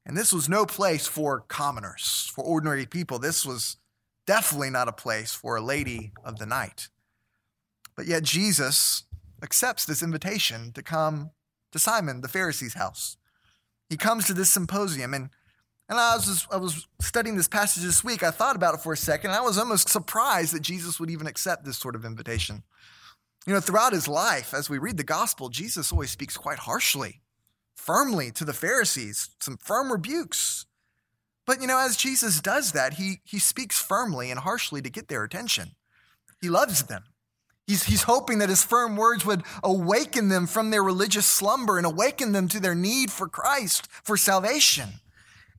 And 0.06 0.16
this 0.16 0.32
was 0.32 0.48
no 0.48 0.64
place 0.64 1.08
for 1.08 1.40
commoners, 1.40 2.30
for 2.32 2.44
ordinary 2.44 2.86
people. 2.86 3.18
This 3.18 3.44
was 3.44 3.76
definitely 4.26 4.70
not 4.70 4.88
a 4.88 4.92
place 4.92 5.34
for 5.34 5.56
a 5.56 5.60
lady 5.60 6.12
of 6.24 6.38
the 6.38 6.46
night. 6.46 6.88
But 7.96 8.06
yet 8.06 8.22
Jesus 8.22 9.04
accepts 9.42 9.84
this 9.84 10.02
invitation 10.02 10.70
to 10.72 10.82
come 10.82 11.30
to 11.72 11.78
Simon, 11.78 12.20
the 12.20 12.28
Pharisee's 12.28 12.74
house. 12.74 13.16
He 13.90 13.96
comes 13.96 14.26
to 14.26 14.34
this 14.34 14.50
symposium, 14.50 15.12
and, 15.12 15.30
and 15.88 15.98
I, 15.98 16.14
was, 16.14 16.46
I 16.52 16.56
was 16.56 16.86
studying 17.00 17.36
this 17.36 17.48
passage 17.48 17.82
this 17.82 18.04
week. 18.04 18.22
I 18.22 18.30
thought 18.30 18.56
about 18.56 18.74
it 18.74 18.80
for 18.80 18.92
a 18.92 18.96
second, 18.96 19.30
and 19.30 19.38
I 19.38 19.42
was 19.42 19.58
almost 19.58 19.88
surprised 19.88 20.54
that 20.54 20.62
Jesus 20.62 21.00
would 21.00 21.10
even 21.10 21.26
accept 21.26 21.64
this 21.64 21.78
sort 21.78 21.96
of 21.96 22.04
invitation. 22.04 22.62
You 23.46 23.52
know, 23.52 23.60
throughout 23.60 23.92
his 23.92 24.08
life, 24.08 24.52
as 24.52 24.68
we 24.68 24.78
read 24.78 24.96
the 24.96 25.04
gospel, 25.04 25.48
Jesus 25.48 25.92
always 25.92 26.10
speaks 26.10 26.36
quite 26.36 26.58
harshly, 26.58 27.20
firmly 27.76 28.32
to 28.32 28.44
the 28.44 28.52
Pharisees, 28.52 29.30
some 29.40 29.56
firm 29.56 29.92
rebukes. 29.92 30.66
But, 31.46 31.60
you 31.60 31.68
know, 31.68 31.78
as 31.78 31.96
Jesus 31.96 32.40
does 32.40 32.72
that, 32.72 32.94
he, 32.94 33.20
he 33.24 33.38
speaks 33.38 33.80
firmly 33.80 34.32
and 34.32 34.40
harshly 34.40 34.82
to 34.82 34.90
get 34.90 35.06
their 35.06 35.22
attention. 35.22 35.76
He 36.40 36.48
loves 36.48 36.84
them. 36.84 37.04
He's, 37.68 37.84
he's 37.84 38.02
hoping 38.02 38.38
that 38.38 38.48
his 38.48 38.64
firm 38.64 38.96
words 38.96 39.24
would 39.24 39.42
awaken 39.62 40.28
them 40.28 40.48
from 40.48 40.70
their 40.70 40.82
religious 40.82 41.26
slumber 41.26 41.78
and 41.78 41.86
awaken 41.86 42.32
them 42.32 42.48
to 42.48 42.60
their 42.60 42.74
need 42.74 43.12
for 43.12 43.28
Christ, 43.28 43.88
for 44.02 44.16
salvation. 44.16 44.88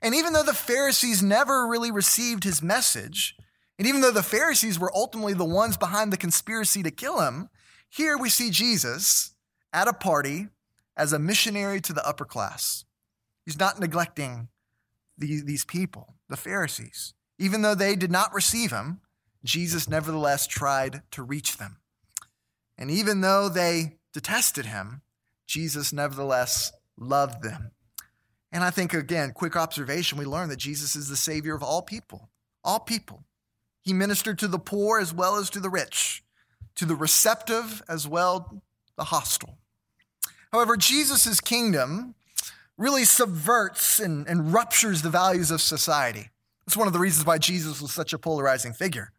And 0.01 0.13
even 0.13 0.33
though 0.33 0.43
the 0.43 0.53
Pharisees 0.53 1.23
never 1.23 1.67
really 1.67 1.91
received 1.91 2.43
his 2.43 2.61
message, 2.61 3.35
and 3.79 3.87
even 3.87 4.01
though 4.01 4.11
the 4.11 4.23
Pharisees 4.23 4.77
were 4.77 4.91
ultimately 4.93 5.33
the 5.33 5.45
ones 5.45 5.77
behind 5.77 6.11
the 6.11 6.17
conspiracy 6.17 6.83
to 6.83 6.91
kill 6.91 7.21
him, 7.21 7.49
here 7.89 8.17
we 8.17 8.29
see 8.29 8.49
Jesus 8.49 9.31
at 9.73 9.87
a 9.87 9.93
party 9.93 10.47
as 10.95 11.13
a 11.13 11.19
missionary 11.19 11.79
to 11.81 11.93
the 11.93 12.07
upper 12.07 12.25
class. 12.25 12.85
He's 13.45 13.59
not 13.59 13.79
neglecting 13.79 14.49
the, 15.17 15.41
these 15.41 15.65
people, 15.65 16.15
the 16.29 16.37
Pharisees. 16.37 17.13
Even 17.39 17.61
though 17.61 17.75
they 17.75 17.95
did 17.95 18.11
not 18.11 18.33
receive 18.33 18.71
him, 18.71 19.01
Jesus 19.43 19.87
nevertheless 19.87 20.47
tried 20.47 21.03
to 21.11 21.23
reach 21.23 21.57
them. 21.57 21.77
And 22.77 22.91
even 22.91 23.21
though 23.21 23.49
they 23.49 23.97
detested 24.13 24.65
him, 24.65 25.01
Jesus 25.45 25.93
nevertheless 25.93 26.71
loved 26.97 27.41
them. 27.41 27.71
And 28.51 28.63
I 28.63 28.69
think, 28.69 28.93
again, 28.93 29.31
quick 29.33 29.55
observation, 29.55 30.17
we 30.17 30.25
learn 30.25 30.49
that 30.49 30.57
Jesus 30.57 30.95
is 30.95 31.09
the 31.09 31.15
Savior 31.15 31.55
of 31.55 31.63
all 31.63 31.81
people. 31.81 32.29
All 32.63 32.79
people. 32.79 33.23
He 33.81 33.93
ministered 33.93 34.39
to 34.39 34.47
the 34.47 34.59
poor 34.59 34.99
as 34.99 35.13
well 35.13 35.37
as 35.37 35.49
to 35.51 35.59
the 35.59 35.69
rich 35.69 36.23
to 36.77 36.85
the 36.85 36.95
receptive 36.95 37.81
as 37.89 38.07
well 38.07 38.61
the 38.97 39.05
hostile. 39.05 39.57
However, 40.51 40.77
Jesus' 40.77 41.39
kingdom 41.39 42.15
really 42.77 43.03
subverts 43.03 43.99
and, 43.99 44.27
and 44.27 44.53
ruptures 44.53 45.01
the 45.01 45.09
values 45.09 45.51
of 45.51 45.61
society. 45.61 46.29
That's 46.65 46.77
one 46.77 46.87
of 46.87 46.93
the 46.93 46.99
reasons 46.99 47.25
why 47.25 47.37
Jesus 47.37 47.81
was 47.81 47.91
such 47.91 48.13
a 48.13 48.17
polarizing 48.17 48.73
figure. 48.73 49.11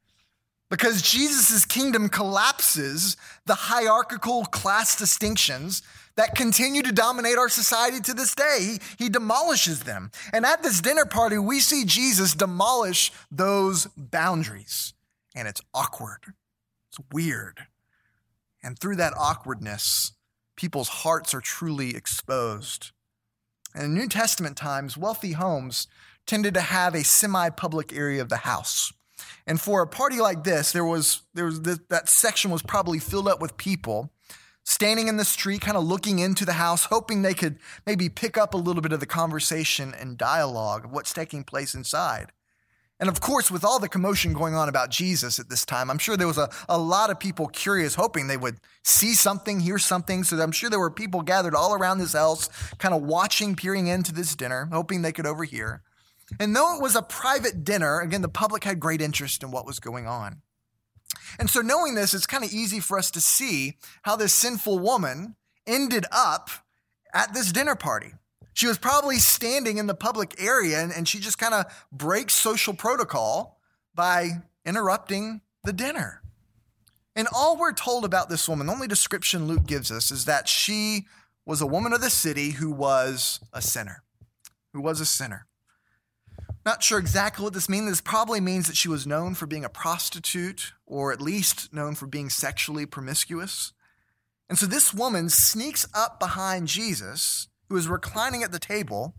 Because 0.71 1.01
Jesus' 1.01 1.65
kingdom 1.65 2.09
collapses 2.09 3.17
the 3.47 3.55
hierarchical 3.55 4.45
class 4.45 4.97
distinctions 4.97 5.83
that 6.17 6.35
continue 6.35 6.83
to 6.83 6.93
dominate 6.93 7.39
our 7.39 7.49
society 7.49 8.01
to 8.01 8.13
this 8.13 8.35
day. 8.35 8.79
He, 8.99 9.05
he 9.05 9.09
demolishes 9.09 9.85
them. 9.85 10.11
And 10.33 10.45
at 10.45 10.63
this 10.63 10.81
dinner 10.81 11.07
party, 11.07 11.39
we 11.39 11.61
see 11.61 11.85
Jesus 11.85 12.35
demolish 12.35 13.13
those 13.31 13.87
boundaries. 13.97 14.93
And 15.35 15.49
it's 15.49 15.63
awkward 15.73 16.35
weird. 17.13 17.67
And 18.63 18.79
through 18.79 18.97
that 18.97 19.15
awkwardness, 19.17 20.13
people's 20.57 20.89
hearts 20.89 21.35
are 21.35 21.41
truly 21.41 21.95
exposed. 21.95 22.93
And 23.75 23.85
in 23.85 23.95
New 23.95 24.09
Testament 24.09 24.57
times, 24.57 24.97
wealthy 24.97 25.33
homes 25.33 25.87
tended 26.27 26.55
to 26.55 26.61
have 26.61 26.95
a 26.95 27.05
semi 27.05 27.51
public 27.51 27.93
area 27.93 28.21
of 28.21 28.29
the 28.29 28.39
house. 28.39 28.93
And 29.47 29.61
for 29.61 29.83
a 29.83 29.87
party 29.87 30.21
like 30.21 30.45
this, 30.45 30.73
there 30.73 30.85
was, 30.85 31.23
there 31.35 31.47
was 31.47 31.63
this, 31.63 31.81
that 31.89 32.09
section 32.09 32.51
was 32.51 32.63
probably 32.63 32.99
filled 32.99 33.29
up 33.29 33.41
with 33.41 33.57
people 33.57 34.13
standing 34.65 35.09
in 35.09 35.17
the 35.17 35.25
street, 35.25 35.63
kind 35.63 35.77
of 35.77 35.85
looking 35.85 36.19
into 36.19 36.45
the 36.45 36.53
house, 36.53 36.85
hoping 36.85 37.23
they 37.23 37.35
could 37.35 37.59
maybe 37.87 38.11
pick 38.11 38.37
up 38.37 38.53
a 38.53 38.59
little 38.59 38.83
bit 38.83 38.93
of 38.93 39.01
the 39.01 39.07
conversation 39.07 39.95
and 39.99 40.19
dialogue 40.19 40.85
of 40.85 40.93
what's 40.93 41.15
taking 41.15 41.43
place 41.43 41.75
inside. 41.75 42.33
And 43.01 43.09
of 43.09 43.21
course, 43.21 43.51
with 43.51 43.65
all 43.65 43.79
the 43.79 43.89
commotion 43.89 44.33
going 44.33 44.55
on 44.55 44.69
about 44.69 44.91
Jesus 44.91 45.39
at 45.39 45.49
this 45.49 45.65
time, 45.65 45.89
I'm 45.89 45.99
sure 45.99 46.17
there 46.17 46.27
was 46.27 46.39
a, 46.39 46.51
a 46.69 46.77
lot 46.79 47.11
of 47.11 47.21
people 47.21 47.47
curious, 47.47 47.95
hoping 47.95 48.27
they 48.27 48.37
would 48.37 48.59
see 48.83 49.15
something, 49.15 49.61
hear 49.61 49.79
something. 49.79 50.25
So 50.25 50.37
I'm 50.39 50.51
sure 50.51 50.69
there 50.69 50.81
were 50.81 50.91
people 50.91 51.23
gathered 51.23 51.55
all 51.55 51.75
around 51.75 51.99
this 51.99 52.15
house, 52.15 52.49
kind 52.79 52.95
of 52.95 53.03
watching, 53.03 53.55
peering 53.55 53.87
into 53.87 54.13
this 54.13 54.35
dinner, 54.35 54.69
hoping 54.73 55.03
they 55.03 55.13
could 55.13 55.27
overhear. 55.27 55.83
And 56.41 56.55
though 56.55 56.77
it 56.77 56.83
was 56.83 56.97
a 56.97 57.03
private 57.03 57.63
dinner, 57.65 58.01
again, 58.01 58.23
the 58.23 58.29
public 58.29 58.65
had 58.65 58.81
great 58.81 59.01
interest 59.01 59.43
in 59.43 59.51
what 59.51 59.65
was 59.65 59.79
going 59.79 60.07
on. 60.07 60.43
And 61.39 61.49
so, 61.49 61.61
knowing 61.61 61.95
this, 61.95 62.15
it's 62.15 62.27
kind 62.27 62.45
of 62.45 62.53
easy 62.53 62.81
for 62.81 62.99
us 62.99 63.11
to 63.13 63.21
see 63.21 63.79
how 64.03 64.17
this 64.17 64.35
sinful 64.35 64.79
woman 64.79 65.37
ended 65.67 66.05
up 66.13 66.51
at 67.15 67.33
this 67.33 67.53
dinner 67.53 67.75
party. 67.75 68.13
She 68.59 68.67
was 68.67 68.77
probably 68.77 69.19
standing 69.19 69.79
in 69.79 69.87
the 69.87 69.95
public 69.95 70.35
area 70.43 70.81
and, 70.81 70.91
and 70.91 71.07
she 71.07 71.21
just 71.21 71.39
kind 71.39 71.55
of 71.55 71.67
breaks 71.93 72.35
social 72.35 72.75
protocol 72.75 73.61
by 73.95 74.43
interrupting 74.67 75.43
the 75.63 75.73
dinner. 75.73 76.23
And 77.15 77.29
all 77.33 77.57
we're 77.57 77.73
told 77.73 78.05
about 78.05 78.29
this 78.29 78.49
woman, 78.49 78.67
the 78.67 78.73
only 78.73 78.89
description 78.89 79.47
Luke 79.47 79.65
gives 79.65 79.93
us, 79.93 80.11
is 80.11 80.25
that 80.25 80.49
she 80.49 81.07
was 81.47 81.61
a 81.61 81.69
woman 81.69 81.93
of 81.93 82.01
the 82.01 82.11
city 82.11 82.51
who 82.51 82.73
was 82.73 83.39
a 83.53 83.63
sinner. 83.63 84.03
Who 84.73 84.81
was 84.81 85.01
a 85.01 85.07
sinner. 85.07 85.47
Not 86.67 86.83
sure 86.83 86.99
exactly 86.99 87.45
what 87.45 87.55
this 87.55 87.69
means. 87.69 87.89
This 87.89 88.01
probably 88.01 88.41
means 88.41 88.67
that 88.67 88.77
she 88.77 88.89
was 88.89 89.07
known 89.07 89.37
for 89.37 89.47
being 89.47 89.65
a 89.65 89.69
prostitute 89.69 90.73
or 90.85 91.13
at 91.13 91.21
least 91.21 91.73
known 91.73 91.95
for 91.95 92.09
being 92.09 92.29
sexually 92.29 92.87
promiscuous. 92.87 93.73
And 94.49 94.59
so 94.59 94.67
this 94.67 94.93
woman 94.93 95.29
sneaks 95.29 95.87
up 95.95 96.19
behind 96.19 96.67
Jesus 96.67 97.47
who 97.69 97.77
is 97.77 97.89
reclining 97.89 98.43
at 98.43 98.53
the 98.53 98.59
table, 98.59 99.15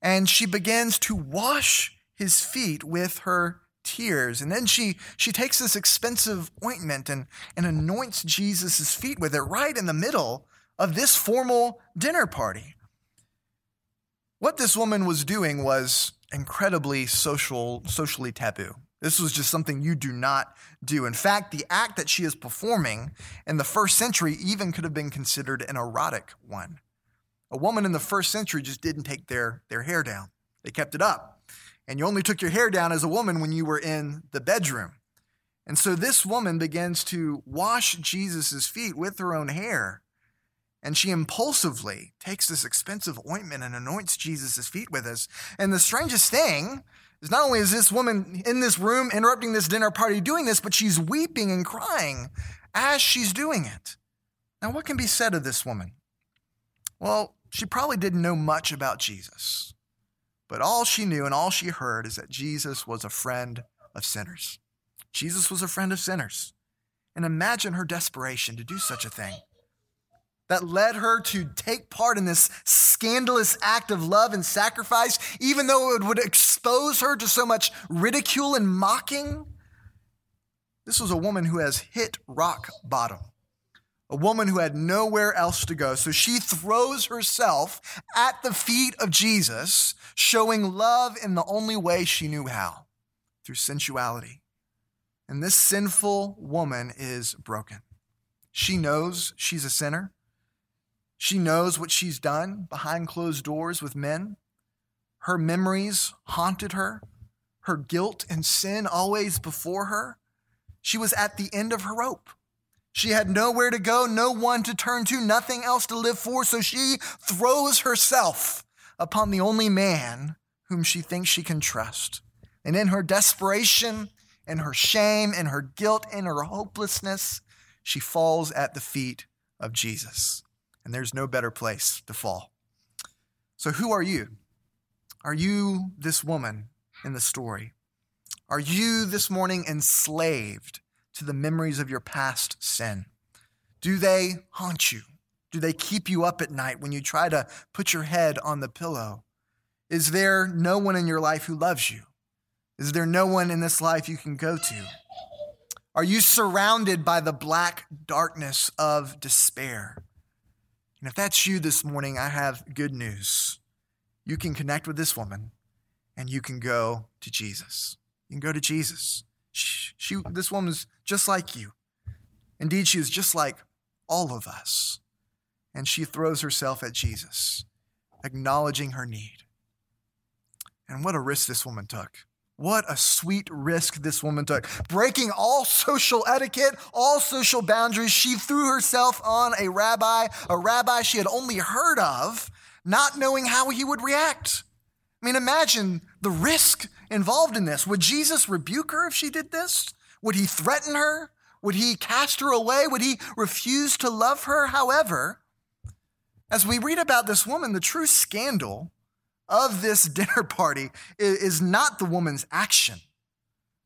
and 0.00 0.28
she 0.28 0.46
begins 0.46 0.98
to 1.00 1.14
wash 1.14 1.96
his 2.14 2.40
feet 2.40 2.84
with 2.84 3.18
her 3.20 3.60
tears. 3.82 4.40
And 4.40 4.50
then 4.50 4.66
she, 4.66 4.96
she 5.16 5.32
takes 5.32 5.58
this 5.58 5.76
expensive 5.76 6.50
ointment 6.64 7.08
and, 7.08 7.26
and 7.56 7.66
anoints 7.66 8.22
Jesus' 8.22 8.94
feet 8.94 9.18
with 9.18 9.34
it 9.34 9.42
right 9.42 9.76
in 9.76 9.86
the 9.86 9.92
middle 9.92 10.46
of 10.78 10.94
this 10.94 11.14
formal 11.14 11.80
dinner 11.96 12.26
party. 12.26 12.74
What 14.38 14.56
this 14.56 14.76
woman 14.76 15.06
was 15.06 15.24
doing 15.24 15.62
was 15.62 16.12
incredibly 16.32 17.06
social, 17.06 17.82
socially 17.86 18.32
taboo. 18.32 18.74
This 19.00 19.20
was 19.20 19.32
just 19.32 19.50
something 19.50 19.82
you 19.82 19.94
do 19.94 20.12
not 20.12 20.54
do. 20.84 21.04
In 21.04 21.12
fact, 21.12 21.52
the 21.52 21.66
act 21.68 21.96
that 21.96 22.08
she 22.08 22.24
is 22.24 22.34
performing 22.34 23.12
in 23.46 23.58
the 23.58 23.64
first 23.64 23.96
century 23.96 24.36
even 24.42 24.72
could 24.72 24.84
have 24.84 24.94
been 24.94 25.10
considered 25.10 25.64
an 25.68 25.76
erotic 25.76 26.32
one. 26.46 26.80
A 27.54 27.56
woman 27.56 27.86
in 27.86 27.92
the 27.92 28.00
first 28.00 28.32
century 28.32 28.62
just 28.62 28.80
didn't 28.80 29.04
take 29.04 29.28
their, 29.28 29.62
their 29.68 29.84
hair 29.84 30.02
down, 30.02 30.30
they 30.64 30.72
kept 30.72 30.96
it 30.96 31.00
up. 31.00 31.40
And 31.86 32.00
you 32.00 32.04
only 32.04 32.22
took 32.22 32.42
your 32.42 32.50
hair 32.50 32.68
down 32.68 32.90
as 32.90 33.04
a 33.04 33.08
woman 33.08 33.40
when 33.40 33.52
you 33.52 33.64
were 33.64 33.78
in 33.78 34.24
the 34.32 34.40
bedroom. 34.40 34.94
And 35.64 35.78
so 35.78 35.94
this 35.94 36.26
woman 36.26 36.58
begins 36.58 37.04
to 37.04 37.44
wash 37.46 37.94
Jesus' 37.94 38.66
feet 38.66 38.96
with 38.96 39.18
her 39.20 39.36
own 39.36 39.48
hair. 39.48 40.02
And 40.82 40.96
she 40.96 41.10
impulsively 41.10 42.12
takes 42.18 42.48
this 42.48 42.64
expensive 42.64 43.20
ointment 43.30 43.62
and 43.62 43.74
anoints 43.74 44.16
Jesus' 44.16 44.66
feet 44.66 44.90
with 44.90 45.04
this. 45.04 45.28
And 45.56 45.72
the 45.72 45.78
strangest 45.78 46.30
thing 46.32 46.82
is 47.22 47.30
not 47.30 47.44
only 47.44 47.60
is 47.60 47.70
this 47.70 47.92
woman 47.92 48.42
in 48.44 48.60
this 48.60 48.80
room 48.80 49.10
interrupting 49.14 49.52
this 49.52 49.68
dinner 49.68 49.92
party 49.92 50.20
doing 50.20 50.44
this, 50.44 50.60
but 50.60 50.74
she's 50.74 50.98
weeping 50.98 51.52
and 51.52 51.64
crying 51.64 52.30
as 52.74 53.00
she's 53.00 53.32
doing 53.32 53.64
it. 53.64 53.96
Now, 54.60 54.72
what 54.72 54.86
can 54.86 54.96
be 54.96 55.06
said 55.06 55.34
of 55.34 55.44
this 55.44 55.64
woman? 55.64 55.92
Well, 56.98 57.34
she 57.54 57.66
probably 57.66 57.96
didn't 57.96 58.20
know 58.20 58.34
much 58.34 58.72
about 58.72 58.98
Jesus, 58.98 59.74
but 60.48 60.60
all 60.60 60.84
she 60.84 61.04
knew 61.04 61.24
and 61.24 61.32
all 61.32 61.50
she 61.50 61.68
heard 61.68 62.04
is 62.04 62.16
that 62.16 62.28
Jesus 62.28 62.84
was 62.84 63.04
a 63.04 63.08
friend 63.08 63.62
of 63.94 64.04
sinners. 64.04 64.58
Jesus 65.12 65.52
was 65.52 65.62
a 65.62 65.68
friend 65.68 65.92
of 65.92 66.00
sinners. 66.00 66.52
And 67.14 67.24
imagine 67.24 67.74
her 67.74 67.84
desperation 67.84 68.56
to 68.56 68.64
do 68.64 68.78
such 68.78 69.04
a 69.04 69.08
thing 69.08 69.34
that 70.48 70.66
led 70.66 70.96
her 70.96 71.20
to 71.20 71.48
take 71.54 71.90
part 71.90 72.18
in 72.18 72.24
this 72.24 72.50
scandalous 72.64 73.56
act 73.62 73.92
of 73.92 74.04
love 74.04 74.34
and 74.34 74.44
sacrifice, 74.44 75.16
even 75.40 75.68
though 75.68 75.94
it 75.94 76.02
would 76.02 76.18
expose 76.18 76.98
her 77.02 77.14
to 77.14 77.28
so 77.28 77.46
much 77.46 77.70
ridicule 77.88 78.56
and 78.56 78.68
mocking. 78.68 79.46
This 80.86 80.98
was 80.98 81.12
a 81.12 81.16
woman 81.16 81.44
who 81.44 81.58
has 81.58 81.78
hit 81.78 82.18
rock 82.26 82.68
bottom 82.82 83.20
a 84.10 84.16
woman 84.16 84.48
who 84.48 84.58
had 84.58 84.76
nowhere 84.76 85.34
else 85.34 85.64
to 85.64 85.74
go. 85.74 85.94
So 85.94 86.10
she 86.10 86.38
throws 86.38 87.06
herself 87.06 88.02
at 88.16 88.42
the 88.42 88.52
feet 88.52 88.94
of 89.00 89.10
Jesus, 89.10 89.94
showing 90.14 90.74
love 90.74 91.16
in 91.22 91.34
the 91.34 91.44
only 91.46 91.76
way 91.76 92.04
she 92.04 92.28
knew 92.28 92.46
how 92.46 92.86
through 93.44 93.56
sensuality. 93.56 94.42
And 95.28 95.42
this 95.42 95.54
sinful 95.54 96.36
woman 96.38 96.92
is 96.96 97.34
broken. 97.34 97.78
She 98.52 98.76
knows 98.76 99.32
she's 99.36 99.64
a 99.64 99.70
sinner. 99.70 100.12
She 101.16 101.38
knows 101.38 101.78
what 101.78 101.90
she's 101.90 102.18
done 102.18 102.66
behind 102.68 103.08
closed 103.08 103.44
doors 103.44 103.80
with 103.80 103.96
men. 103.96 104.36
Her 105.20 105.38
memories 105.38 106.12
haunted 106.24 106.72
her, 106.72 107.00
her 107.60 107.78
guilt 107.78 108.26
and 108.28 108.44
sin 108.44 108.86
always 108.86 109.38
before 109.38 109.86
her. 109.86 110.18
She 110.82 110.98
was 110.98 111.14
at 111.14 111.38
the 111.38 111.48
end 111.52 111.72
of 111.72 111.82
her 111.82 111.94
rope. 111.94 112.28
She 112.96 113.10
had 113.10 113.28
nowhere 113.28 113.70
to 113.70 113.80
go, 113.80 114.06
no 114.06 114.30
one 114.30 114.62
to 114.62 114.74
turn 114.74 115.04
to, 115.06 115.20
nothing 115.20 115.64
else 115.64 115.84
to 115.88 115.98
live 115.98 116.16
for, 116.16 116.44
so 116.44 116.60
she 116.60 116.98
throws 117.20 117.80
herself 117.80 118.64
upon 119.00 119.32
the 119.32 119.40
only 119.40 119.68
man 119.68 120.36
whom 120.68 120.84
she 120.84 121.00
thinks 121.00 121.28
she 121.28 121.42
can 121.42 121.58
trust. 121.58 122.22
And 122.64 122.76
in 122.76 122.88
her 122.88 123.02
desperation, 123.02 124.10
in 124.46 124.58
her 124.58 124.72
shame, 124.72 125.34
in 125.34 125.46
her 125.46 125.60
guilt, 125.60 126.06
in 126.12 126.24
her 126.26 126.44
hopelessness, 126.44 127.40
she 127.82 127.98
falls 127.98 128.52
at 128.52 128.74
the 128.74 128.80
feet 128.80 129.26
of 129.58 129.72
Jesus. 129.72 130.44
And 130.84 130.94
there's 130.94 131.12
no 131.12 131.26
better 131.26 131.50
place 131.50 132.00
to 132.06 132.14
fall. 132.14 132.52
So, 133.56 133.72
who 133.72 133.90
are 133.90 134.02
you? 134.02 134.36
Are 135.24 135.34
you 135.34 135.90
this 135.98 136.22
woman 136.22 136.68
in 137.04 137.12
the 137.12 137.20
story? 137.20 137.72
Are 138.48 138.60
you 138.60 139.04
this 139.04 139.28
morning 139.28 139.64
enslaved 139.68 140.78
to 141.14 141.24
the 141.24 141.32
memories 141.32 141.78
of 141.78 141.90
your 141.90 142.00
past 142.00 142.62
sin? 142.62 143.06
Do 143.80 143.96
they 143.96 144.36
haunt 144.50 144.92
you? 144.92 145.02
Do 145.50 145.60
they 145.60 145.72
keep 145.72 146.08
you 146.08 146.24
up 146.24 146.40
at 146.42 146.50
night 146.50 146.80
when 146.80 146.92
you 146.92 147.00
try 147.00 147.28
to 147.28 147.46
put 147.72 147.92
your 147.92 148.04
head 148.04 148.38
on 148.40 148.60
the 148.60 148.68
pillow? 148.68 149.24
Is 149.88 150.10
there 150.10 150.48
no 150.48 150.78
one 150.78 150.96
in 150.96 151.06
your 151.06 151.20
life 151.20 151.44
who 151.44 151.54
loves 151.54 151.90
you? 151.90 152.02
Is 152.78 152.92
there 152.92 153.06
no 153.06 153.26
one 153.26 153.50
in 153.50 153.60
this 153.60 153.80
life 153.80 154.08
you 154.08 154.16
can 154.16 154.36
go 154.36 154.56
to? 154.56 154.86
Are 155.94 156.02
you 156.02 156.20
surrounded 156.20 157.04
by 157.04 157.20
the 157.20 157.32
black 157.32 157.84
darkness 158.06 158.70
of 158.78 159.20
despair? 159.20 159.96
And 161.00 161.08
if 161.08 161.14
that's 161.14 161.46
you 161.46 161.60
this 161.60 161.84
morning, 161.84 162.18
I 162.18 162.30
have 162.30 162.74
good 162.74 162.92
news. 162.92 163.60
You 164.26 164.36
can 164.36 164.54
connect 164.54 164.88
with 164.88 164.96
this 164.96 165.16
woman 165.16 165.52
and 166.16 166.28
you 166.28 166.40
can 166.40 166.58
go 166.58 167.06
to 167.20 167.30
Jesus. 167.30 167.96
You 168.28 168.34
can 168.34 168.40
go 168.40 168.52
to 168.52 168.60
Jesus. 168.60 169.22
She, 169.54 169.94
she, 169.96 170.16
this 170.32 170.50
woman's 170.50 170.86
just 171.04 171.28
like 171.28 171.54
you. 171.54 171.72
Indeed, 172.58 172.88
she 172.88 172.98
is 172.98 173.08
just 173.08 173.34
like 173.34 173.56
all 174.08 174.34
of 174.34 174.46
us. 174.46 174.98
And 175.72 175.86
she 175.86 176.04
throws 176.04 176.40
herself 176.40 176.82
at 176.82 176.92
Jesus, 176.92 177.64
acknowledging 178.24 178.92
her 178.92 179.06
need. 179.06 179.44
And 180.88 181.04
what 181.04 181.14
a 181.14 181.20
risk 181.20 181.46
this 181.46 181.64
woman 181.64 181.86
took. 181.86 182.10
What 182.56 182.84
a 182.88 182.96
sweet 182.96 183.48
risk 183.50 184.02
this 184.02 184.22
woman 184.22 184.44
took. 184.44 184.68
Breaking 184.88 185.30
all 185.36 185.64
social 185.64 186.24
etiquette, 186.28 186.76
all 186.92 187.20
social 187.20 187.62
boundaries, 187.62 188.12
she 188.12 188.34
threw 188.34 188.66
herself 188.72 189.20
on 189.24 189.52
a 189.58 189.68
rabbi, 189.68 190.28
a 190.50 190.58
rabbi 190.58 191.02
she 191.02 191.18
had 191.18 191.26
only 191.26 191.58
heard 191.58 191.98
of, 191.98 192.50
not 192.84 193.18
knowing 193.18 193.46
how 193.46 193.70
he 193.70 193.84
would 193.84 194.02
react. 194.02 194.64
I 195.22 195.26
mean, 195.26 195.36
imagine 195.36 196.02
the 196.24 196.30
risk 196.30 196.88
involved 197.10 197.56
in 197.56 197.66
this. 197.66 197.86
Would 197.86 198.00
Jesus 198.00 198.48
rebuke 198.48 198.90
her 198.90 199.06
if 199.06 199.14
she 199.14 199.30
did 199.30 199.52
this? 199.52 199.94
Would 200.22 200.34
he 200.34 200.46
threaten 200.46 200.96
her? 200.96 201.30
Would 201.62 201.76
he 201.76 201.94
cast 201.94 202.40
her 202.40 202.50
away? 202.50 202.86
Would 202.88 203.02
he 203.02 203.20
refuse 203.36 203.96
to 203.98 204.10
love 204.10 204.44
her? 204.44 204.66
However, 204.66 205.40
as 206.50 206.66
we 206.66 206.78
read 206.78 206.98
about 206.98 207.26
this 207.26 207.46
woman, 207.46 207.72
the 207.72 207.80
true 207.80 208.06
scandal 208.06 208.90
of 209.48 209.82
this 209.82 210.04
dinner 210.08 210.42
party 210.42 210.90
is 211.18 211.62
not 211.62 211.98
the 211.98 212.04
woman's 212.04 212.46
action, 212.50 213.00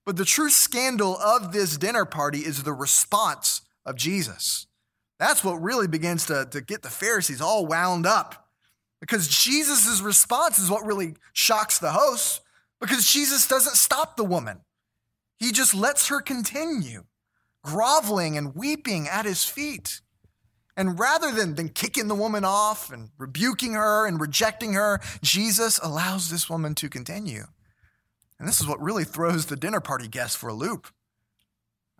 but 0.07 0.17
the 0.17 0.25
true 0.25 0.51
scandal 0.51 1.17
of 1.19 1.53
this 1.53 1.77
dinner 1.77 2.05
party 2.05 2.39
is 2.39 2.63
the 2.63 2.73
response 2.73 3.63
of 3.85 3.97
Jesus. 3.97 4.67
That's 5.19 5.43
what 5.43 5.61
really 5.61 5.89
begins 5.89 6.27
to, 6.27 6.47
to 6.53 6.61
get 6.61 6.83
the 6.83 6.91
Pharisees 6.91 7.41
all 7.41 7.67
wound 7.67 8.07
up. 8.07 8.48
Because 9.01 9.29
Jesus' 9.29 10.01
response 10.01 10.59
is 10.59 10.71
what 10.71 10.85
really 10.85 11.15
shocks 11.33 11.79
the 11.79 11.93
hosts, 11.93 12.41
because 12.81 13.07
Jesus 13.07 13.47
doesn't 13.47 13.77
stop 13.77 14.17
the 14.17 14.25
woman. 14.25 14.61
He 15.39 15.53
just 15.53 15.75
lets 15.75 16.09
her 16.09 16.21
continue 16.21 17.05
groveling 17.63 18.37
and 18.37 18.55
weeping 18.55 19.09
at 19.09 19.25
his 19.25 19.45
feet. 19.45 20.01
And 20.77 20.99
rather 20.99 21.33
than, 21.33 21.57
than 21.57 21.71
kicking 21.71 22.09
the 22.09 22.15
woman 22.15 22.45
off 22.45 22.93
and 22.93 23.11
rebuking 23.19 23.73
her 23.75 24.07
and 24.07 24.21
rejecting 24.21 24.75
her, 24.75 25.01
Jesus 25.23 25.81
allows 25.83 26.31
this 26.31 26.49
woman 26.49 26.75
to 26.77 26.89
continue. 26.89 27.47
And 28.39 28.47
this 28.47 28.61
is 28.61 28.67
what 28.69 28.81
really 28.81 29.05
throws 29.05 29.47
the 29.47 29.57
dinner 29.57 29.81
party 29.81 30.07
guests 30.07 30.37
for 30.37 30.49
a 30.49 30.55
loop. 30.55 30.87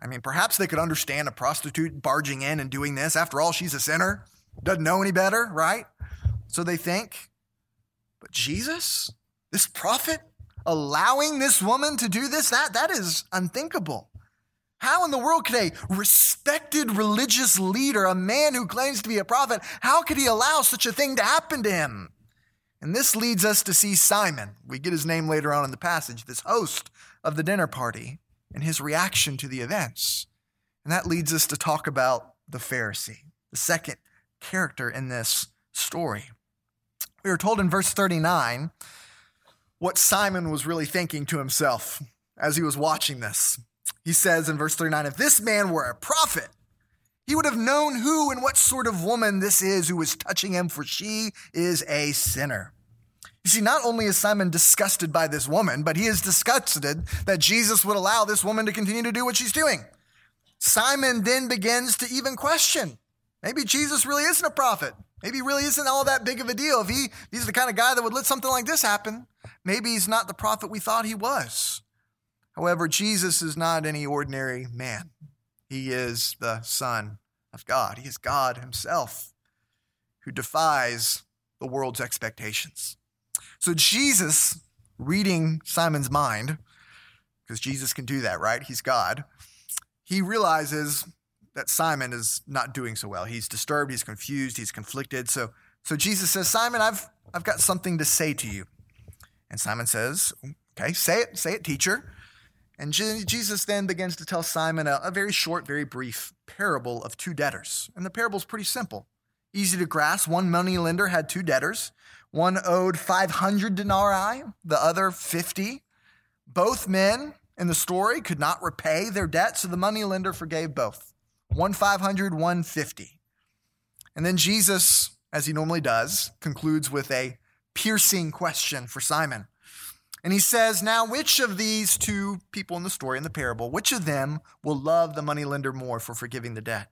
I 0.01 0.07
mean, 0.07 0.21
perhaps 0.21 0.55
they 0.55 0.67
could 0.67 0.79
understand 0.79 1.27
a 1.27 1.31
prostitute 1.31 2.01
barging 2.01 2.41
in 2.41 2.61
and 2.61 2.69
doing 2.69 2.95
this. 2.95 3.17
After 3.17 3.41
all, 3.41 3.51
she's 3.51 3.73
a 3.73 3.81
sinner, 3.81 4.23
doesn't 4.63 4.83
know 4.83 5.01
any 5.01 5.11
better, 5.11 5.49
right? 5.51 5.85
So 6.49 6.63
they 6.63 6.77
think. 6.77 7.29
But 8.19 8.31
Jesus, 8.31 9.11
this 9.51 9.67
prophet, 9.67 10.19
allowing 10.65 11.39
this 11.39 11.61
woman 11.61 11.95
to 11.97 12.09
do 12.09 12.27
this, 12.27 12.49
that, 12.49 12.73
that 12.73 12.91
is 12.91 13.23
unthinkable. 13.31 14.09
How 14.79 15.05
in 15.05 15.11
the 15.11 15.17
world 15.17 15.45
could 15.45 15.55
a 15.55 15.71
respected 15.89 16.95
religious 16.95 17.59
leader, 17.59 18.05
a 18.05 18.15
man 18.15 18.53
who 18.53 18.65
claims 18.65 19.01
to 19.01 19.09
be 19.09 19.17
a 19.17 19.25
prophet, 19.25 19.61
how 19.81 20.01
could 20.03 20.17
he 20.17 20.25
allow 20.25 20.61
such 20.61 20.85
a 20.85 20.93
thing 20.93 21.15
to 21.17 21.23
happen 21.23 21.63
to 21.63 21.71
him? 21.71 22.09
And 22.81 22.95
this 22.95 23.15
leads 23.15 23.43
us 23.43 23.61
to 23.63 23.73
see 23.73 23.95
Simon. 23.95 24.55
We 24.65 24.79
get 24.79 24.93
his 24.93 25.05
name 25.05 25.27
later 25.27 25.53
on 25.53 25.65
in 25.65 25.71
the 25.71 25.77
passage, 25.77 26.25
this 26.25 26.41
host 26.41 26.89
of 27.23 27.35
the 27.35 27.43
dinner 27.43 27.67
party, 27.67 28.19
and 28.53 28.63
his 28.63 28.79
reaction 28.79 29.35
to 29.37 29.47
the 29.49 29.59
events. 29.59 30.27
And 30.85 30.93
that 30.93 31.05
leads 31.05 31.33
us 31.33 31.45
to 31.47 31.57
talk 31.57 31.85
about 31.85 32.35
the 32.47 32.57
Pharisee, 32.57 33.23
the 33.51 33.57
second 33.57 33.97
character 34.39 34.89
in 34.89 35.09
this 35.09 35.47
story. 35.73 36.31
We 37.23 37.31
are 37.31 37.37
told 37.37 37.59
in 37.59 37.69
verse 37.69 37.89
39 37.89 38.71
what 39.79 39.97
Simon 39.97 40.51
was 40.51 40.65
really 40.65 40.85
thinking 40.85 41.25
to 41.27 41.39
himself 41.39 42.01
as 42.37 42.55
he 42.55 42.63
was 42.63 42.77
watching 42.77 43.19
this. 43.19 43.59
He 44.03 44.13
says 44.13 44.49
in 44.49 44.57
verse 44.57 44.75
39 44.75 45.05
if 45.05 45.17
this 45.17 45.41
man 45.41 45.71
were 45.71 45.89
a 45.89 45.95
prophet, 45.95 46.49
he 47.27 47.35
would 47.35 47.45
have 47.45 47.57
known 47.57 47.99
who 47.99 48.31
and 48.31 48.41
what 48.41 48.57
sort 48.57 48.87
of 48.87 49.03
woman 49.03 49.39
this 49.39 49.61
is 49.61 49.87
who 49.87 50.01
is 50.01 50.15
touching 50.15 50.53
him, 50.53 50.67
for 50.67 50.83
she 50.83 51.29
is 51.53 51.83
a 51.87 52.11
sinner. 52.13 52.73
You 53.43 53.51
see, 53.51 53.61
not 53.61 53.85
only 53.85 54.05
is 54.05 54.17
Simon 54.17 54.49
disgusted 54.49 55.13
by 55.13 55.27
this 55.27 55.47
woman, 55.47 55.83
but 55.83 55.95
he 55.95 56.05
is 56.05 56.21
disgusted 56.21 57.05
that 57.25 57.39
Jesus 57.39 57.85
would 57.85 57.95
allow 57.95 58.25
this 58.25 58.43
woman 58.43 58.65
to 58.65 58.71
continue 58.71 59.03
to 59.03 59.11
do 59.11 59.25
what 59.25 59.37
she's 59.37 59.51
doing. 59.51 59.85
Simon 60.57 61.23
then 61.23 61.47
begins 61.47 61.97
to 61.97 62.07
even 62.11 62.35
question 62.35 62.97
maybe 63.41 63.63
Jesus 63.63 64.05
really 64.05 64.23
isn't 64.23 64.45
a 64.45 64.51
prophet. 64.51 64.93
Maybe 65.23 65.37
he 65.37 65.41
really 65.41 65.63
isn't 65.63 65.87
all 65.87 66.05
that 66.05 66.23
big 66.23 66.39
of 66.39 66.49
a 66.49 66.53
deal. 66.53 66.81
If 66.81 66.89
he, 66.89 67.07
he's 67.31 67.45
the 67.45 67.53
kind 67.53 67.69
of 67.69 67.75
guy 67.75 67.93
that 67.93 68.03
would 68.03 68.13
let 68.13 68.25
something 68.25 68.49
like 68.49 68.65
this 68.65 68.81
happen, 68.81 69.27
maybe 69.65 69.89
he's 69.89 70.07
not 70.07 70.27
the 70.27 70.33
prophet 70.33 70.69
we 70.69 70.79
thought 70.79 71.05
he 71.05 71.15
was. 71.15 71.81
However, 72.53 72.87
Jesus 72.87 73.41
is 73.41 73.55
not 73.55 73.85
any 73.85 74.05
ordinary 74.05 74.67
man. 74.71 75.11
He 75.69 75.91
is 75.91 76.35
the 76.39 76.61
Son 76.61 77.19
of 77.53 77.65
God. 77.65 77.99
He 77.99 78.07
is 78.07 78.17
God 78.17 78.57
Himself 78.57 79.33
who 80.21 80.31
defies 80.31 81.23
the 81.59 81.67
world's 81.67 82.01
expectations. 82.01 82.97
So, 83.59 83.73
Jesus, 83.73 84.59
reading 84.97 85.61
Simon's 85.63 86.11
mind, 86.11 86.57
because 87.45 87.59
Jesus 87.59 87.93
can 87.93 88.05
do 88.05 88.21
that, 88.21 88.39
right? 88.39 88.63
He's 88.63 88.81
God, 88.81 89.23
he 90.03 90.21
realizes 90.21 91.05
that 91.59 91.69
Simon 91.69 92.13
is 92.13 92.41
not 92.47 92.73
doing 92.73 92.95
so 92.95 93.09
well. 93.09 93.25
He's 93.25 93.49
disturbed, 93.49 93.91
he's 93.91 94.03
confused, 94.03 94.55
he's 94.55 94.71
conflicted. 94.71 95.29
So, 95.29 95.49
so 95.83 95.97
Jesus 95.97 96.31
says, 96.31 96.47
Simon, 96.47 96.79
I've, 96.79 97.05
I've 97.33 97.43
got 97.43 97.59
something 97.59 97.97
to 97.97 98.05
say 98.05 98.33
to 98.35 98.47
you. 98.47 98.65
And 99.51 99.59
Simon 99.59 99.85
says, 99.85 100.31
Okay, 100.79 100.93
say 100.93 101.19
it, 101.19 101.37
say 101.37 101.51
it, 101.55 101.65
teacher. 101.65 102.13
And 102.77 102.93
Jesus 102.93 103.65
then 103.65 103.87
begins 103.87 104.15
to 104.15 104.25
tell 104.25 104.41
Simon 104.41 104.87
a, 104.87 105.01
a, 105.03 105.11
very 105.11 105.33
short, 105.33 105.67
very 105.67 105.83
brief 105.83 106.31
parable 106.47 107.03
of 107.03 107.17
two 107.17 107.33
debtors. 107.33 107.89
And 107.93 108.05
the 108.05 108.09
parable 108.09 108.37
is 108.37 108.45
pretty 108.45 108.63
simple, 108.63 109.05
easy 109.53 109.77
to 109.77 109.85
grasp. 109.85 110.29
One 110.29 110.49
money 110.49 110.77
lender 110.77 111.07
had 111.07 111.27
two 111.27 111.43
debtors. 111.43 111.91
One 112.31 112.57
owed 112.63 112.97
500 112.97 113.75
denarii, 113.75 114.43
the 114.63 114.81
other 114.81 115.11
50. 115.11 115.83
Both 116.47 116.87
men 116.87 117.33
in 117.57 117.67
the 117.67 117.75
story 117.75 118.21
could 118.21 118.39
not 118.39 118.63
repay 118.63 119.09
their 119.09 119.27
debt, 119.27 119.57
so 119.57 119.67
the 119.67 119.75
money 119.75 120.05
lender 120.05 120.31
forgave 120.31 120.73
both 120.73 121.08
one 121.53 121.73
500, 121.73 122.33
one 122.33 122.63
50. 122.63 123.19
And 124.15 124.25
then 124.25 124.37
Jesus, 124.37 125.11
as 125.31 125.45
he 125.45 125.53
normally 125.53 125.81
does, 125.81 126.31
concludes 126.39 126.91
with 126.91 127.11
a 127.11 127.37
piercing 127.73 128.31
question 128.31 128.87
for 128.87 128.99
Simon. 128.99 129.47
And 130.23 130.33
he 130.33 130.39
says, 130.39 130.83
Now, 130.83 131.05
which 131.05 131.39
of 131.39 131.57
these 131.57 131.97
two 131.97 132.39
people 132.51 132.77
in 132.77 132.83
the 132.83 132.89
story, 132.89 133.17
in 133.17 133.23
the 133.23 133.29
parable, 133.29 133.71
which 133.71 133.91
of 133.91 134.05
them 134.05 134.39
will 134.63 134.77
love 134.77 135.15
the 135.15 135.21
moneylender 135.21 135.71
more 135.71 135.99
for 135.99 136.13
forgiving 136.13 136.53
the 136.53 136.61
debt? 136.61 136.91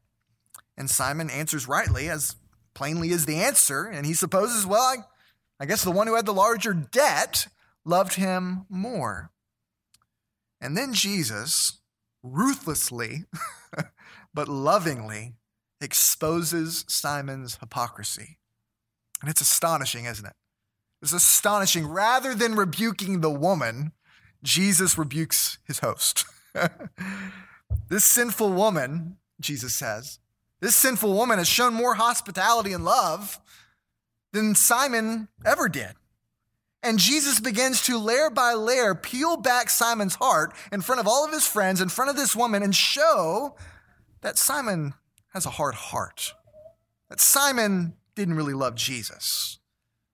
And 0.78 0.89
Simon 0.89 1.30
answers 1.30 1.67
rightly, 1.67 2.10
as 2.10 2.36
plainly 2.74 3.12
as 3.12 3.26
the 3.26 3.38
answer. 3.38 3.86
And 3.86 4.06
he 4.06 4.13
supposes, 4.13 4.65
Well, 4.65 4.82
I, 4.82 4.98
I 5.60 5.65
guess 5.65 5.84
the 5.84 5.91
one 5.91 6.08
who 6.08 6.15
had 6.15 6.26
the 6.26 6.34
larger 6.34 6.74
debt 6.74 7.48
loved 7.84 8.13
him 8.13 8.65
more. 8.70 9.32
And 10.62 10.78
then 10.78 10.93
Jesus 10.93 11.80
ruthlessly, 12.24 13.26
but 14.38 14.47
lovingly, 14.47 15.34
exposes 15.82 16.86
Simon's 16.88 17.56
hypocrisy. 17.56 18.38
And 19.19 19.32
it's 19.32 19.41
astonishing, 19.41 20.06
isn't 20.06 20.28
it? 20.28 20.36
It's 21.02 21.12
astonishing. 21.12 21.88
Rather 21.88 22.36
than 22.36 22.54
rebuking 22.54 23.21
the 23.21 23.32
woman, 23.32 23.93
Jesus 24.43 24.95
rebukes 24.95 25.58
his 25.65 25.80
host. 25.80 26.26
this 27.89 28.04
sinful 28.04 28.54
woman, 28.54 29.17
Jesus 29.41 29.73
says, 29.73 30.19
this 30.60 30.76
sinful 30.76 31.15
woman 31.15 31.39
has 31.39 31.47
shown 31.47 31.73
more 31.73 31.95
hospitality 31.95 32.73
and 32.73 32.86
love 32.86 33.39
than 34.34 34.54
Simon 34.54 35.30
ever 35.47 35.67
did. 35.67 35.93
And 36.84 37.00
Jesus 37.00 37.39
begins 37.39 37.82
to 37.88 37.97
layer 37.97 38.30
by 38.30 38.54
layer 38.54 38.93
peel 38.93 39.36
back 39.36 39.71
Simon's 39.71 40.13
heart 40.13 40.54
in 40.71 40.82
front 40.82 41.02
of 41.02 41.08
all 41.08 41.26
of 41.26 41.32
his 41.32 41.47
friends, 41.47 41.82
in 41.82 41.89
front 41.89 42.12
of 42.12 42.15
this 42.15 42.36
woman, 42.36 42.62
and 42.62 42.76
show 42.76 43.56
that 44.21 44.38
Simon 44.38 44.93
has 45.34 45.45
a 45.45 45.51
hard 45.51 45.75
heart, 45.75 46.34
that 47.10 47.19
Simon 47.19 47.93
didn't 48.15 48.36
really 48.36 48.53
love 48.53 48.75
Jesus. 48.75 49.60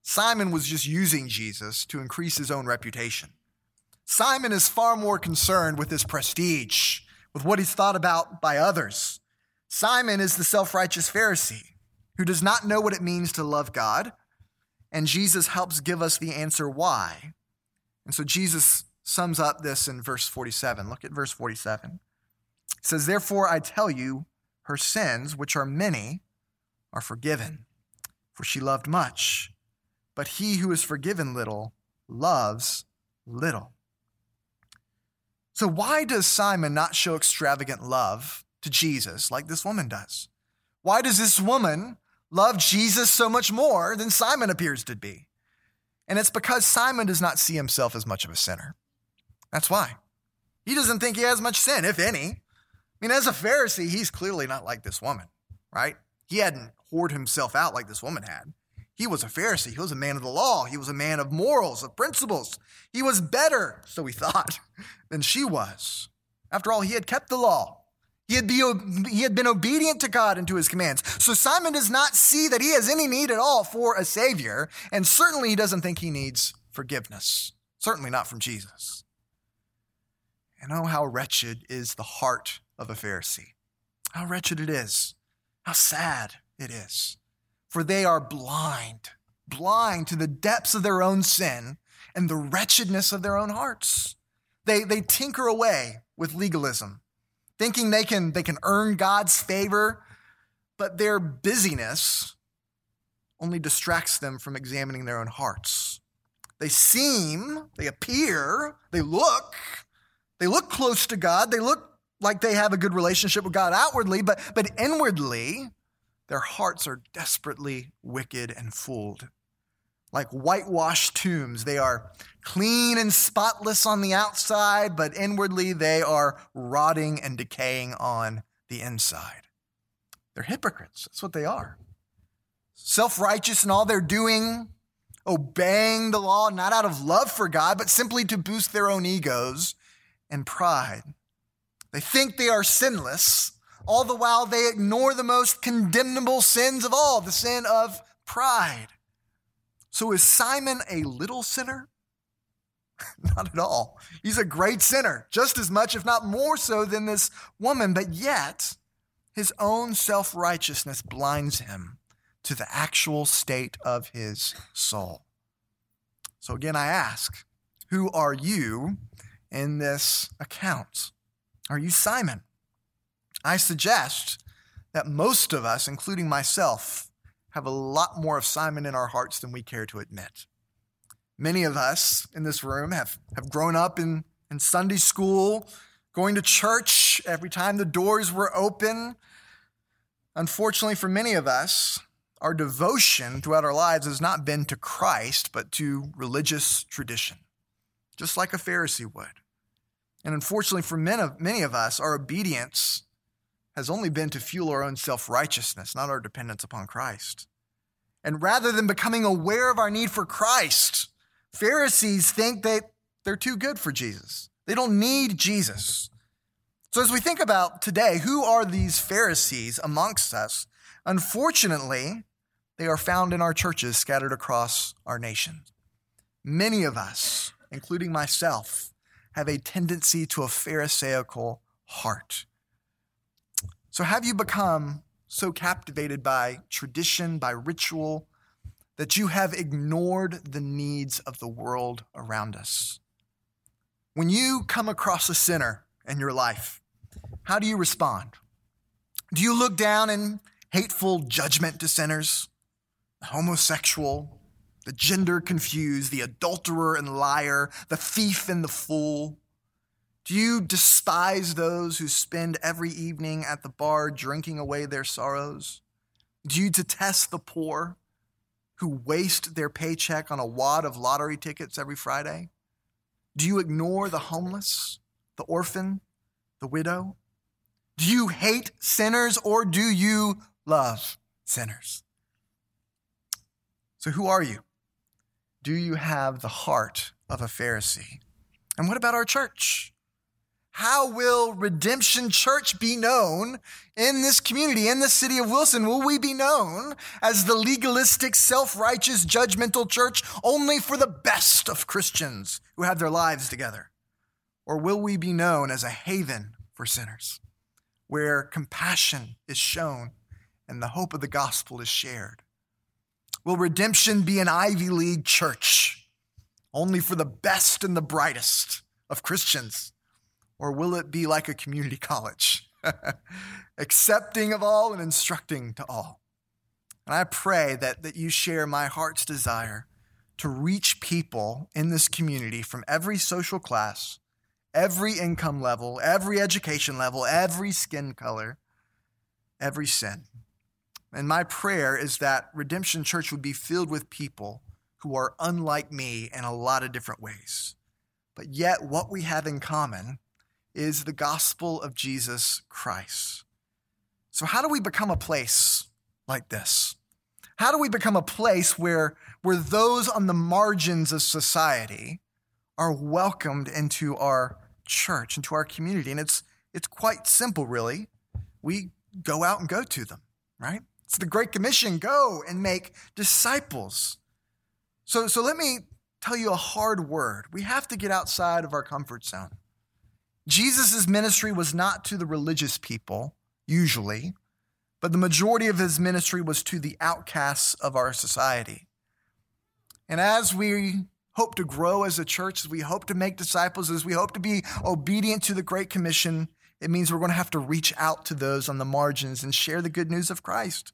Simon 0.02 0.52
was 0.52 0.68
just 0.68 0.86
using 0.86 1.28
Jesus 1.30 1.86
to 1.86 2.00
increase 2.00 2.38
his 2.38 2.52
own 2.52 2.66
reputation. 2.66 3.30
Simon 4.06 4.52
is 4.52 4.68
far 4.68 4.98
more 4.98 5.18
concerned 5.18 5.80
with 5.80 5.90
his 5.90 6.04
prestige, 6.04 7.00
with 7.34 7.46
what 7.46 7.60
he's 7.60 7.74
thought 7.74 7.96
about 7.96 8.42
by 8.42 8.58
others. 8.58 9.22
Simon 9.70 10.20
is 10.20 10.36
the 10.36 10.44
self 10.44 10.74
righteous 10.74 11.10
Pharisee 11.10 11.74
who 12.18 12.26
does 12.26 12.44
not 12.44 12.68
know 12.68 12.80
what 12.80 12.94
it 12.94 13.02
means 13.02 13.32
to 13.32 13.44
love 13.44 13.74
God, 13.74 14.12
and 14.92 15.08
Jesus 15.08 15.48
helps 15.48 15.80
give 15.80 16.02
us 16.02 16.18
the 16.18 16.34
answer 16.34 16.70
why. 16.70 17.34
And 18.06 18.14
so 18.14 18.24
Jesus 18.24 18.84
sums 19.04 19.40
up 19.40 19.62
this 19.62 19.88
in 19.88 20.02
verse 20.02 20.28
47. 20.28 20.90
Look 20.90 21.04
at 21.04 21.12
verse 21.12 21.32
47. 21.32 22.00
It 22.84 22.88
says, 22.88 23.06
Therefore 23.06 23.48
I 23.50 23.60
tell 23.60 23.90
you, 23.90 24.26
her 24.64 24.78
sins, 24.78 25.38
which 25.38 25.56
are 25.56 25.66
many, 25.66 26.22
are 26.92 27.02
forgiven, 27.02 27.66
for 28.34 28.44
she 28.44 28.60
loved 28.60 28.88
much. 28.88 29.52
But 30.16 30.28
he 30.28 30.58
who 30.58 30.72
is 30.72 30.84
forgiven 30.84 31.34
little 31.34 31.74
loves 32.08 32.86
little. 33.26 33.72
So, 35.54 35.68
why 35.68 36.04
does 36.04 36.26
Simon 36.26 36.74
not 36.74 36.96
show 36.96 37.16
extravagant 37.16 37.84
love 37.84 38.44
to 38.62 38.70
Jesus 38.70 39.32
like 39.32 39.48
this 39.48 39.64
woman 39.64 39.88
does? 39.88 40.30
Why 40.82 41.02
does 41.02 41.18
this 41.18 41.40
woman 41.40 41.98
love 42.32 42.58
Jesus 42.58 43.10
so 43.10 43.30
much 43.30 43.52
more 43.52 43.96
than 43.96 44.10
Simon 44.10 44.50
appears 44.50 44.84
to 44.86 44.96
be? 44.96 45.28
And 46.08 46.20
it's 46.20 46.30
because 46.30 46.66
Simon 46.66 47.08
does 47.08 47.22
not 47.22 47.40
see 47.40 47.54
himself 47.54 47.96
as 47.96 48.06
much 48.06 48.26
of 48.26 48.32
a 48.32 48.36
sinner. 48.36 48.76
That's 49.52 49.70
why. 49.70 49.96
He 50.66 50.76
doesn't 50.76 51.00
think 51.00 51.16
he 51.16 51.24
has 51.24 51.40
much 51.40 51.58
sin, 51.58 51.86
if 51.86 52.00
any. 52.00 52.43
Mean, 53.04 53.12
as 53.12 53.28
a 53.28 53.32
Pharisee, 53.32 53.90
he's 53.90 54.10
clearly 54.10 54.48
not 54.48 54.64
like 54.64 54.84
this 54.84 55.02
woman, 55.02 55.26
right? 55.76 55.98
He 56.26 56.38
hadn't 56.38 56.72
whored 56.90 57.12
himself 57.12 57.54
out 57.54 57.74
like 57.74 57.90
this 57.90 58.02
woman 58.02 58.24
had. 58.24 58.54
He 58.96 59.08
was 59.08 59.24
a 59.24 59.28
Pharisee. 59.28 59.74
He 59.74 59.82
was 59.82 59.92
a 59.92 59.96
man 59.96 60.16
of 60.16 60.22
the 60.22 60.30
law. 60.30 60.64
He 60.64 60.78
was 60.78 60.88
a 60.88 60.94
man 60.94 61.20
of 61.20 61.30
morals, 61.30 61.84
of 61.84 61.98
principles. 61.98 62.58
He 62.94 63.04
was 63.04 63.20
better, 63.20 63.82
so 63.86 64.06
he 64.06 64.14
thought, 64.14 64.58
than 65.10 65.20
she 65.20 65.44
was. 65.44 66.08
After 66.50 66.72
all, 66.72 66.80
he 66.80 66.94
had 66.94 67.06
kept 67.06 67.28
the 67.28 67.36
law. 67.36 67.82
He 68.30 68.36
had, 68.36 68.48
be, 68.48 68.64
he 69.10 69.24
had 69.24 69.36
been 69.36 69.48
obedient 69.48 70.00
to 70.00 70.08
God 70.08 70.38
and 70.38 70.48
to 70.48 70.56
his 70.56 70.70
commands. 70.70 71.04
So 71.22 71.34
Simon 71.34 71.74
does 71.74 71.90
not 71.90 72.16
see 72.16 72.48
that 72.48 72.62
he 72.62 72.72
has 72.72 72.88
any 72.88 73.08
need 73.08 73.32
at 73.32 73.38
all 73.38 73.66
for 73.66 73.98
a 73.98 74.06
Savior, 74.06 74.70
and 74.94 75.06
certainly 75.06 75.50
he 75.50 75.58
doesn't 75.58 75.82
think 75.82 76.00
he 76.00 76.10
needs 76.10 76.54
forgiveness. 76.72 77.52
Certainly 77.80 78.12
not 78.12 78.28
from 78.28 78.40
Jesus. 78.40 79.04
And 80.62 80.72
oh, 80.72 80.86
how 80.86 81.06
wretched 81.06 81.66
is 81.68 81.96
the 81.96 82.04
heart 82.04 82.62
of 82.78 82.90
a 82.90 82.94
Pharisee. 82.94 83.54
How 84.12 84.26
wretched 84.26 84.60
it 84.60 84.70
is. 84.70 85.16
How 85.64 85.74
sad 85.74 86.36
it 86.60 86.72
is 86.72 87.18
for 87.74 87.84
they 87.84 88.06
are 88.06 88.20
blind, 88.20 89.10
blind 89.48 90.06
to 90.06 90.16
the 90.16 90.28
depths 90.28 90.76
of 90.76 90.84
their 90.84 91.02
own 91.02 91.24
sin 91.24 91.78
and 92.14 92.30
the 92.30 92.36
wretchedness 92.36 93.12
of 93.12 93.24
their 93.24 93.36
own 93.36 93.50
hearts. 93.50 94.16
They, 94.66 94.84
they 94.84 95.02
tinker 95.02 95.48
away 95.48 96.04
with 96.16 96.36
legalism, 96.36 97.02
thinking 97.58 97.90
they 97.90 98.04
can, 98.04 98.34
they 98.34 98.44
can 98.44 98.60
earn 98.62 98.96
God's 98.96 99.42
favor, 99.42 100.04
but 100.78 101.00
their 101.00 101.18
busyness 101.20 102.36
only 103.40 103.58
distracts 103.58 104.20
them 104.20 104.38
from 104.38 104.56
examining 104.56 105.06
their 105.06 105.20
own 105.20 105.26
hearts. 105.26 106.00
They 106.60 106.70
seem, 106.70 107.70
they 107.76 107.88
appear, 107.88 108.76
they 108.92 109.02
look, 109.02 109.56
they 110.40 110.46
look 110.46 110.70
close 110.70 111.08
to 111.08 111.18
God, 111.18 111.50
they 111.50 111.60
look 111.60 111.93
like 112.24 112.42
they 112.42 112.56
have 112.56 112.74
a 112.74 112.78
good 112.78 112.94
relationship 112.94 113.44
with 113.44 113.54
God 113.54 113.74
outwardly, 113.74 114.22
but, 114.22 114.40
but 114.56 114.72
inwardly, 114.78 115.70
their 116.28 116.40
hearts 116.40 116.88
are 116.88 117.02
desperately 117.14 117.92
wicked 118.02 118.52
and 118.56 118.74
fooled. 118.74 119.28
Like 120.12 120.30
whitewashed 120.30 121.16
tombs, 121.16 121.66
they 121.66 121.78
are 121.78 122.12
clean 122.42 122.98
and 122.98 123.12
spotless 123.12 123.86
on 123.86 124.02
the 124.02 124.14
outside, 124.14 124.96
but 124.96 125.16
inwardly 125.16 125.74
they 125.74 126.02
are 126.02 126.40
rotting 126.54 127.20
and 127.22 127.38
decaying 127.38 127.96
on 127.96 128.44
the 128.70 128.82
inside. 128.82 129.42
They're 130.34 130.44
hypocrites. 130.44 131.06
That's 131.06 131.24
what 131.24 131.34
they 131.34 131.46
are. 131.46 131.78
Self 132.74 133.20
righteous 133.20 133.64
in 133.64 133.72
all 133.72 133.86
they're 133.86 134.02
doing, 134.02 134.70
obeying 135.26 136.12
the 136.12 136.20
law 136.20 136.50
not 136.50 136.74
out 136.74 136.86
of 136.86 137.02
love 137.02 137.32
for 137.32 137.48
God, 137.48 137.78
but 137.78 137.90
simply 137.90 138.26
to 138.26 138.38
boost 138.38 138.74
their 138.74 138.90
own 138.90 139.06
egos 139.06 139.76
and 140.30 140.46
pride. 140.46 141.04
They 141.94 142.02
think 142.02 142.36
they 142.36 142.50
are 142.50 142.64
sinless, 142.64 143.54
all 143.86 144.04
the 144.04 144.16
while 144.16 144.46
they 144.46 144.68
ignore 144.68 145.14
the 145.14 145.24
most 145.24 145.62
condemnable 145.62 146.42
sins 146.42 146.84
of 146.84 146.94
all, 146.94 147.22
the 147.22 147.32
sin 147.32 147.66
of 147.70 148.02
pride. 148.26 148.88
So 149.92 150.12
is 150.12 150.24
Simon 150.24 150.80
a 150.90 151.04
little 151.04 151.44
sinner? 151.44 151.90
not 153.36 153.54
at 153.54 153.60
all. 153.60 153.98
He's 154.24 154.38
a 154.38 154.46
great 154.46 154.82
sinner, 154.82 155.28
just 155.32 155.58
as 155.58 155.70
much, 155.70 155.96
if 155.96 156.04
not 156.04 156.26
more 156.26 156.58
so, 156.58 156.84
than 156.84 157.06
this 157.06 157.30
woman, 157.60 157.94
but 157.94 158.14
yet 158.14 158.76
his 159.34 159.54
own 159.60 159.94
self 159.94 160.36
righteousness 160.36 161.02
blinds 161.02 161.60
him 161.60 162.00
to 162.44 162.56
the 162.56 162.68
actual 162.76 163.26
state 163.26 163.78
of 163.86 164.10
his 164.10 164.56
soul. 164.74 165.26
So 166.40 166.56
again, 166.56 166.76
I 166.76 166.88
ask, 166.88 167.46
who 167.90 168.10
are 168.12 168.34
you 168.34 168.98
in 169.52 169.78
this 169.78 170.30
account? 170.40 171.13
Are 171.70 171.78
you 171.78 171.90
Simon? 171.90 172.42
I 173.44 173.58
suggest 173.58 174.44
that 174.94 175.08
most 175.08 175.54
of 175.54 175.66
us, 175.66 175.88
including 175.88 176.30
myself, 176.30 177.10
have 177.52 177.66
a 177.66 177.72
lot 177.72 178.18
more 178.18 178.38
of 178.38 178.46
Simon 178.46 178.86
in 178.86 178.96
our 178.96 179.08
hearts 179.08 179.40
than 179.40 179.52
we 179.52 179.62
care 179.62 179.86
to 179.88 180.00
admit. 180.00 180.46
Many 181.38 181.64
of 181.64 181.76
us 181.78 182.28
in 182.34 182.44
this 182.44 182.64
room 182.64 182.92
have, 182.92 183.18
have 183.36 183.50
grown 183.50 183.76
up 183.76 184.00
in, 184.00 184.24
in 184.50 184.60
Sunday 184.60 184.98
school, 184.98 185.68
going 186.14 186.36
to 186.36 186.42
church 186.42 187.22
every 187.26 187.50
time 187.50 187.78
the 187.78 187.86
doors 187.86 188.32
were 188.32 188.56
open. 188.56 189.16
Unfortunately, 190.36 190.96
for 190.96 191.10
many 191.10 191.34
of 191.34 191.48
us, 191.48 192.00
our 192.42 192.54
devotion 192.54 193.42
throughout 193.42 193.66
our 193.66 193.74
lives 193.74 194.06
has 194.06 194.20
not 194.20 194.46
been 194.46 194.66
to 194.66 194.76
Christ, 194.76 195.52
but 195.52 195.72
to 195.74 196.12
religious 196.16 196.84
tradition, 196.84 197.38
just 198.18 198.36
like 198.36 198.54
a 198.54 198.58
Pharisee 198.58 199.12
would. 199.14 199.43
And 200.24 200.34
unfortunately, 200.34 200.84
for 200.84 200.98
many 200.98 201.62
of 201.64 201.74
us, 201.74 202.00
our 202.00 202.16
obedience 202.16 203.04
has 203.76 203.90
only 203.90 204.10
been 204.10 204.30
to 204.30 204.40
fuel 204.40 204.70
our 204.70 204.84
own 204.84 204.96
self 204.96 205.30
righteousness, 205.30 205.96
not 205.96 206.10
our 206.10 206.20
dependence 206.20 206.64
upon 206.64 206.88
Christ. 206.88 207.48
And 208.24 208.42
rather 208.42 208.72
than 208.72 208.88
becoming 208.88 209.26
aware 209.26 209.70
of 209.70 209.80
our 209.80 209.92
need 209.92 210.12
for 210.12 210.26
Christ, 210.26 211.10
Pharisees 211.54 212.32
think 212.32 212.64
that 212.64 212.92
they're 213.26 213.36
too 213.36 213.58
good 213.58 213.80
for 213.80 213.92
Jesus. 213.92 214.50
They 214.66 214.76
don't 214.76 215.00
need 215.00 215.38
Jesus. 215.38 216.10
So, 216.92 217.02
as 217.02 217.12
we 217.12 217.20
think 217.20 217.40
about 217.40 217.82
today, 217.82 218.20
who 218.24 218.44
are 218.44 218.66
these 218.66 219.00
Pharisees 219.00 219.80
amongst 219.84 220.34
us? 220.34 220.68
Unfortunately, 221.06 222.24
they 222.78 222.88
are 222.88 222.98
found 222.98 223.34
in 223.34 223.42
our 223.42 223.54
churches 223.54 223.98
scattered 223.98 224.32
across 224.32 224.94
our 225.06 225.20
nation. 225.20 225.64
Many 226.46 226.84
of 226.84 226.98
us, 226.98 227.52
including 227.72 228.12
myself, 228.12 228.93
have 229.34 229.48
a 229.48 229.58
tendency 229.58 230.26
to 230.28 230.44
a 230.44 230.48
Pharisaical 230.48 231.62
heart. 231.86 232.46
So, 233.92 234.04
have 234.04 234.26
you 234.26 234.34
become 234.34 235.04
so 235.28 235.52
captivated 235.52 236.24
by 236.24 236.60
tradition, 236.70 237.38
by 237.38 237.52
ritual, 237.52 238.28
that 238.98 239.18
you 239.18 239.28
have 239.28 239.54
ignored 239.54 240.52
the 240.52 240.62
needs 240.62 241.20
of 241.20 241.40
the 241.40 241.48
world 241.48 242.04
around 242.16 242.56
us? 242.56 243.00
When 244.14 244.30
you 244.30 244.62
come 244.68 244.90
across 244.90 245.30
a 245.30 245.36
sinner 245.36 245.86
in 246.08 246.20
your 246.20 246.34
life, 246.34 246.82
how 247.44 247.60
do 247.60 247.68
you 247.68 247.78
respond? 247.78 248.32
Do 249.34 249.42
you 249.42 249.58
look 249.58 249.76
down 249.76 250.10
in 250.10 250.40
hateful 250.72 251.20
judgment 251.20 251.80
to 251.80 251.88
sinners, 251.88 252.50
homosexual, 253.24 254.40
the 254.86 254.92
gender 254.92 255.40
confused, 255.40 256.12
the 256.12 256.22
adulterer 256.22 256.96
and 256.96 257.18
liar, 257.18 257.70
the 257.90 257.98
thief 257.98 258.50
and 258.50 258.64
the 258.64 258.70
fool? 258.70 259.38
Do 260.26 260.34
you 260.34 260.62
despise 260.62 261.56
those 261.56 261.98
who 261.98 262.08
spend 262.08 262.58
every 262.64 262.90
evening 262.90 263.44
at 263.44 263.62
the 263.62 263.70
bar 263.70 264.10
drinking 264.10 264.58
away 264.58 264.86
their 264.86 265.04
sorrows? 265.04 265.82
Do 266.48 266.62
you 266.62 266.70
detest 266.70 267.32
the 267.32 267.40
poor 267.40 267.98
who 268.76 269.02
waste 269.06 269.56
their 269.56 269.70
paycheck 269.70 270.32
on 270.32 270.40
a 270.40 270.46
wad 270.46 270.86
of 270.86 270.98
lottery 270.98 271.38
tickets 271.38 271.78
every 271.78 271.96
Friday? 271.96 272.50
Do 273.36 273.48
you 273.48 273.60
ignore 273.60 274.10
the 274.10 274.20
homeless, 274.20 275.00
the 275.38 275.44
orphan, 275.44 276.02
the 276.62 276.68
widow? 276.68 277.16
Do 277.98 278.10
you 278.10 278.28
hate 278.30 278.72
sinners 278.80 279.38
or 279.38 279.66
do 279.66 279.82
you 279.82 280.38
love 280.66 281.18
sinners? 281.46 282.04
So, 283.98 284.12
who 284.12 284.28
are 284.28 284.44
you? 284.44 284.60
Do 285.64 285.74
you 285.74 285.96
have 285.96 286.42
the 286.42 286.50
heart 286.50 287.14
of 287.30 287.42
a 287.42 287.46
Pharisee? 287.46 288.20
And 288.78 288.90
what 288.90 288.98
about 288.98 289.14
our 289.14 289.24
church? 289.24 289.94
How 290.72 291.10
will 291.10 291.54
Redemption 291.54 292.30
Church 292.30 292.78
be 292.80 292.98
known 292.98 293.60
in 293.96 294.24
this 294.24 294.42
community, 294.42 294.90
in 294.90 295.00
the 295.00 295.08
city 295.08 295.38
of 295.38 295.50
Wilson? 295.50 295.88
Will 295.88 296.06
we 296.06 296.18
be 296.18 296.34
known 296.34 296.96
as 297.22 297.46
the 297.46 297.56
legalistic, 297.56 298.36
self 298.36 298.78
righteous, 298.78 299.26
judgmental 299.26 299.90
church 299.90 300.22
only 300.44 300.80
for 300.80 300.98
the 300.98 301.08
best 301.08 301.70
of 301.70 301.88
Christians 301.88 302.60
who 302.76 302.84
have 302.84 303.00
their 303.00 303.10
lives 303.10 303.48
together? 303.48 303.92
Or 304.66 304.78
will 304.78 305.00
we 305.00 305.16
be 305.16 305.32
known 305.32 305.72
as 305.72 305.86
a 305.86 305.90
haven 305.90 306.56
for 306.74 306.86
sinners 306.86 307.40
where 308.08 308.44
compassion 308.44 309.38
is 309.48 309.58
shown 309.58 310.12
and 310.68 310.82
the 310.82 310.90
hope 310.90 311.14
of 311.14 311.22
the 311.22 311.28
gospel 311.30 311.80
is 311.80 311.88
shared? 311.88 312.42
Will 313.46 313.58
redemption 313.58 314.22
be 314.22 314.40
an 314.40 314.48
Ivy 314.48 314.90
League 314.90 315.26
church 315.26 316.08
only 316.74 317.00
for 317.00 317.16
the 317.16 317.26
best 317.26 317.84
and 317.84 317.96
the 317.96 318.02
brightest 318.02 318.82
of 319.10 319.24
Christians? 319.24 319.92
Or 320.58 320.72
will 320.72 320.96
it 320.96 321.12
be 321.12 321.28
like 321.28 321.50
a 321.50 321.54
community 321.54 321.98
college, 321.98 322.70
accepting 323.78 324.54
of 324.54 324.64
all 324.64 324.94
and 324.94 325.02
instructing 325.02 325.74
to 325.74 325.86
all? 325.90 326.22
And 327.06 327.14
I 327.14 327.26
pray 327.26 327.76
that, 327.82 328.02
that 328.04 328.16
you 328.16 328.30
share 328.30 328.66
my 328.66 328.86
heart's 328.86 329.26
desire 329.26 329.88
to 330.38 330.48
reach 330.48 331.02
people 331.02 331.70
in 331.76 331.90
this 331.90 332.08
community 332.08 332.62
from 332.62 332.86
every 332.88 333.18
social 333.18 333.60
class, 333.60 334.20
every 334.74 335.20
income 335.20 335.62
level, 335.62 336.00
every 336.02 336.40
education 336.40 336.98
level, 336.98 337.26
every 337.26 337.72
skin 337.72 338.14
color, 338.14 338.58
every 339.60 339.86
sin. 339.86 340.24
And 341.14 341.28
my 341.28 341.44
prayer 341.44 341.96
is 341.96 342.18
that 342.18 342.50
Redemption 342.54 343.04
Church 343.04 343.32
would 343.32 343.42
be 343.42 343.54
filled 343.54 343.90
with 343.90 344.10
people 344.10 344.64
who 345.02 345.16
are 345.16 345.36
unlike 345.40 345.92
me 345.92 346.30
in 346.34 346.44
a 346.44 346.56
lot 346.56 346.84
of 346.84 346.92
different 346.92 347.22
ways. 347.22 347.76
But 348.36 348.50
yet, 348.50 348.82
what 348.82 349.12
we 349.12 349.22
have 349.22 349.46
in 349.46 349.60
common 349.60 350.18
is 350.74 351.04
the 351.04 351.14
gospel 351.14 351.82
of 351.82 351.94
Jesus 351.94 352.62
Christ. 352.70 353.44
So, 354.32 354.46
how 354.46 354.62
do 354.62 354.70
we 354.70 354.80
become 354.80 355.12
a 355.12 355.18
place 355.18 355.88
like 356.28 356.50
this? 356.50 356.96
How 357.58 357.72
do 357.72 357.78
we 357.78 357.90
become 357.90 358.16
a 358.16 358.22
place 358.24 358.80
where, 358.80 359.16
where 359.44 359.58
those 359.58 360.10
on 360.10 360.26
the 360.26 360.34
margins 360.34 361.12
of 361.12 361.22
society 361.22 362.22
are 362.78 362.92
welcomed 362.92 363.68
into 363.68 364.18
our 364.18 364.58
church, 364.86 365.38
into 365.38 365.54
our 365.54 365.64
community? 365.64 366.10
And 366.10 366.20
it's, 366.20 366.42
it's 366.74 366.88
quite 366.88 367.28
simple, 367.28 367.68
really. 367.68 368.08
We 368.64 368.90
go 369.22 369.44
out 369.44 369.60
and 369.60 369.70
go 369.70 369.84
to 369.84 370.06
them, 370.06 370.22
right? 370.60 370.82
It's 371.06 371.18
the 371.18 371.26
Great 371.26 371.52
Commission 371.52 371.98
go 371.98 372.44
and 372.48 372.62
make 372.62 372.94
disciples. 373.16 374.18
So, 375.06 375.28
so 375.28 375.42
let 375.42 375.58
me 375.58 375.80
tell 376.22 376.38
you 376.38 376.52
a 376.52 376.56
hard 376.56 377.10
word. 377.10 377.46
We 377.52 377.64
have 377.64 377.88
to 377.90 377.98
get 377.98 378.12
outside 378.12 378.64
of 378.64 378.74
our 378.74 378.84
comfort 378.84 379.26
zone. 379.26 379.50
Jesus' 380.48 381.08
ministry 381.08 381.52
was 381.52 381.74
not 381.74 382.04
to 382.06 382.18
the 382.18 382.26
religious 382.26 382.78
people, 382.78 383.36
usually, 383.68 384.34
but 385.02 385.12
the 385.12 385.18
majority 385.18 385.68
of 385.68 385.78
his 385.78 386.00
ministry 386.00 386.42
was 386.42 386.64
to 386.64 386.80
the 386.80 386.98
outcasts 387.00 387.74
of 387.76 387.96
our 387.96 388.14
society. 388.14 388.88
And 390.08 390.20
as 390.20 390.54
we 390.54 391.06
hope 391.34 391.56
to 391.56 391.66
grow 391.66 392.04
as 392.04 392.20
a 392.20 392.26
church, 392.26 392.64
as 392.64 392.70
we 392.70 392.82
hope 392.82 393.06
to 393.06 393.14
make 393.14 393.38
disciples, 393.38 393.90
as 393.90 394.06
we 394.06 394.14
hope 394.14 394.34
to 394.34 394.40
be 394.40 394.64
obedient 394.84 395.44
to 395.44 395.54
the 395.54 395.64
Great 395.64 395.90
Commission, 395.90 396.48
it 396.84 396.90
means 396.90 397.12
we're 397.12 397.20
going 397.20 397.32
to 397.32 397.36
have 397.36 397.52
to 397.52 397.60
reach 397.60 397.94
out 397.98 398.26
to 398.26 398.34
those 398.34 398.68
on 398.68 398.78
the 398.78 398.86
margins 398.86 399.44
and 399.44 399.56
share 399.56 399.82
the 399.82 399.90
good 399.90 400.12
news 400.12 400.30
of 400.30 400.44
Christ. 400.44 400.92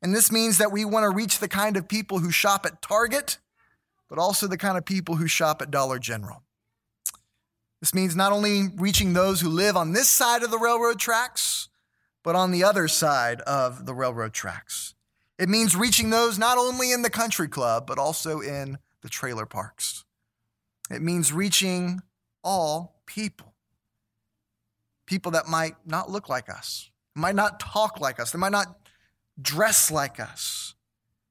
And 0.00 0.14
this 0.14 0.30
means 0.30 0.58
that 0.58 0.70
we 0.70 0.84
want 0.84 1.04
to 1.04 1.10
reach 1.10 1.40
the 1.40 1.48
kind 1.48 1.76
of 1.76 1.88
people 1.88 2.20
who 2.20 2.30
shop 2.30 2.64
at 2.64 2.80
Target, 2.80 3.38
but 4.08 4.18
also 4.18 4.46
the 4.46 4.56
kind 4.56 4.78
of 4.78 4.84
people 4.84 5.16
who 5.16 5.26
shop 5.26 5.60
at 5.60 5.72
Dollar 5.72 5.98
General. 5.98 6.42
This 7.80 7.94
means 7.94 8.14
not 8.14 8.30
only 8.30 8.68
reaching 8.76 9.12
those 9.12 9.40
who 9.40 9.48
live 9.48 9.76
on 9.76 9.92
this 9.92 10.08
side 10.08 10.42
of 10.42 10.50
the 10.50 10.58
railroad 10.58 11.00
tracks, 11.00 11.68
but 12.22 12.36
on 12.36 12.52
the 12.52 12.62
other 12.62 12.86
side 12.86 13.40
of 13.40 13.86
the 13.86 13.94
railroad 13.94 14.32
tracks. 14.32 14.94
It 15.38 15.48
means 15.48 15.74
reaching 15.74 16.10
those 16.10 16.38
not 16.38 16.58
only 16.58 16.92
in 16.92 17.02
the 17.02 17.10
country 17.10 17.48
club, 17.48 17.86
but 17.86 17.98
also 17.98 18.40
in 18.40 18.78
the 19.02 19.08
trailer 19.08 19.46
parks. 19.46 20.04
It 20.90 21.02
means 21.02 21.32
reaching 21.32 22.02
all 22.44 23.00
people. 23.06 23.55
People 25.06 25.32
that 25.32 25.46
might 25.46 25.76
not 25.86 26.10
look 26.10 26.28
like 26.28 26.48
us, 26.48 26.90
might 27.14 27.34
not 27.34 27.60
talk 27.60 28.00
like 28.00 28.20
us, 28.20 28.32
they 28.32 28.38
might 28.38 28.52
not 28.52 28.78
dress 29.40 29.90
like 29.90 30.20
us. 30.20 30.74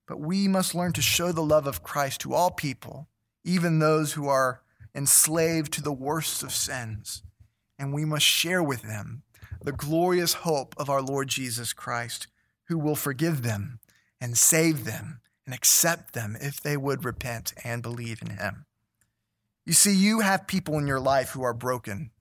But 0.08 0.20
we 0.20 0.48
must 0.48 0.76
learn 0.76 0.94
to 0.94 1.02
show 1.02 1.32
the 1.32 1.42
love 1.42 1.68
of 1.68 1.84
Christ 1.84 2.22
to 2.22 2.34
all 2.34 2.52
people, 2.52 3.08
even 3.44 3.80
those 3.80 4.14
who 4.14 4.28
are 4.28 4.62
enslaved 4.94 5.74
to 5.74 5.82
the 5.82 5.92
worst 5.92 6.42
of 6.42 6.52
sins, 6.52 7.24
and 7.78 7.94
we 7.94 8.06
must 8.06 8.26
share 8.26 8.64
with 8.64 8.84
them 8.84 9.24
the 9.62 9.72
glorious 9.72 10.34
hope 10.34 10.76
of 10.78 10.90
our 10.90 11.02
Lord 11.02 11.28
Jesus 11.28 11.74
Christ, 11.74 12.28
who 12.68 12.78
will 12.78 12.96
forgive 12.96 13.42
them 13.42 13.80
and 14.22 14.38
save 14.38 14.86
them 14.86 15.20
and 15.46 15.54
accept 15.54 16.14
them 16.14 16.38
if 16.40 16.62
they 16.62 16.78
would 16.78 17.04
repent 17.04 17.54
and 17.64 17.82
believe 17.82 18.22
in 18.22 18.38
him. 18.38 18.66
You 19.66 19.74
see, 19.74 19.94
you 19.94 20.20
have 20.20 20.48
people 20.48 20.78
in 20.78 20.88
your 20.88 21.00
life 21.00 21.32
who 21.32 21.44
are 21.44 21.54
broken, 21.54 22.12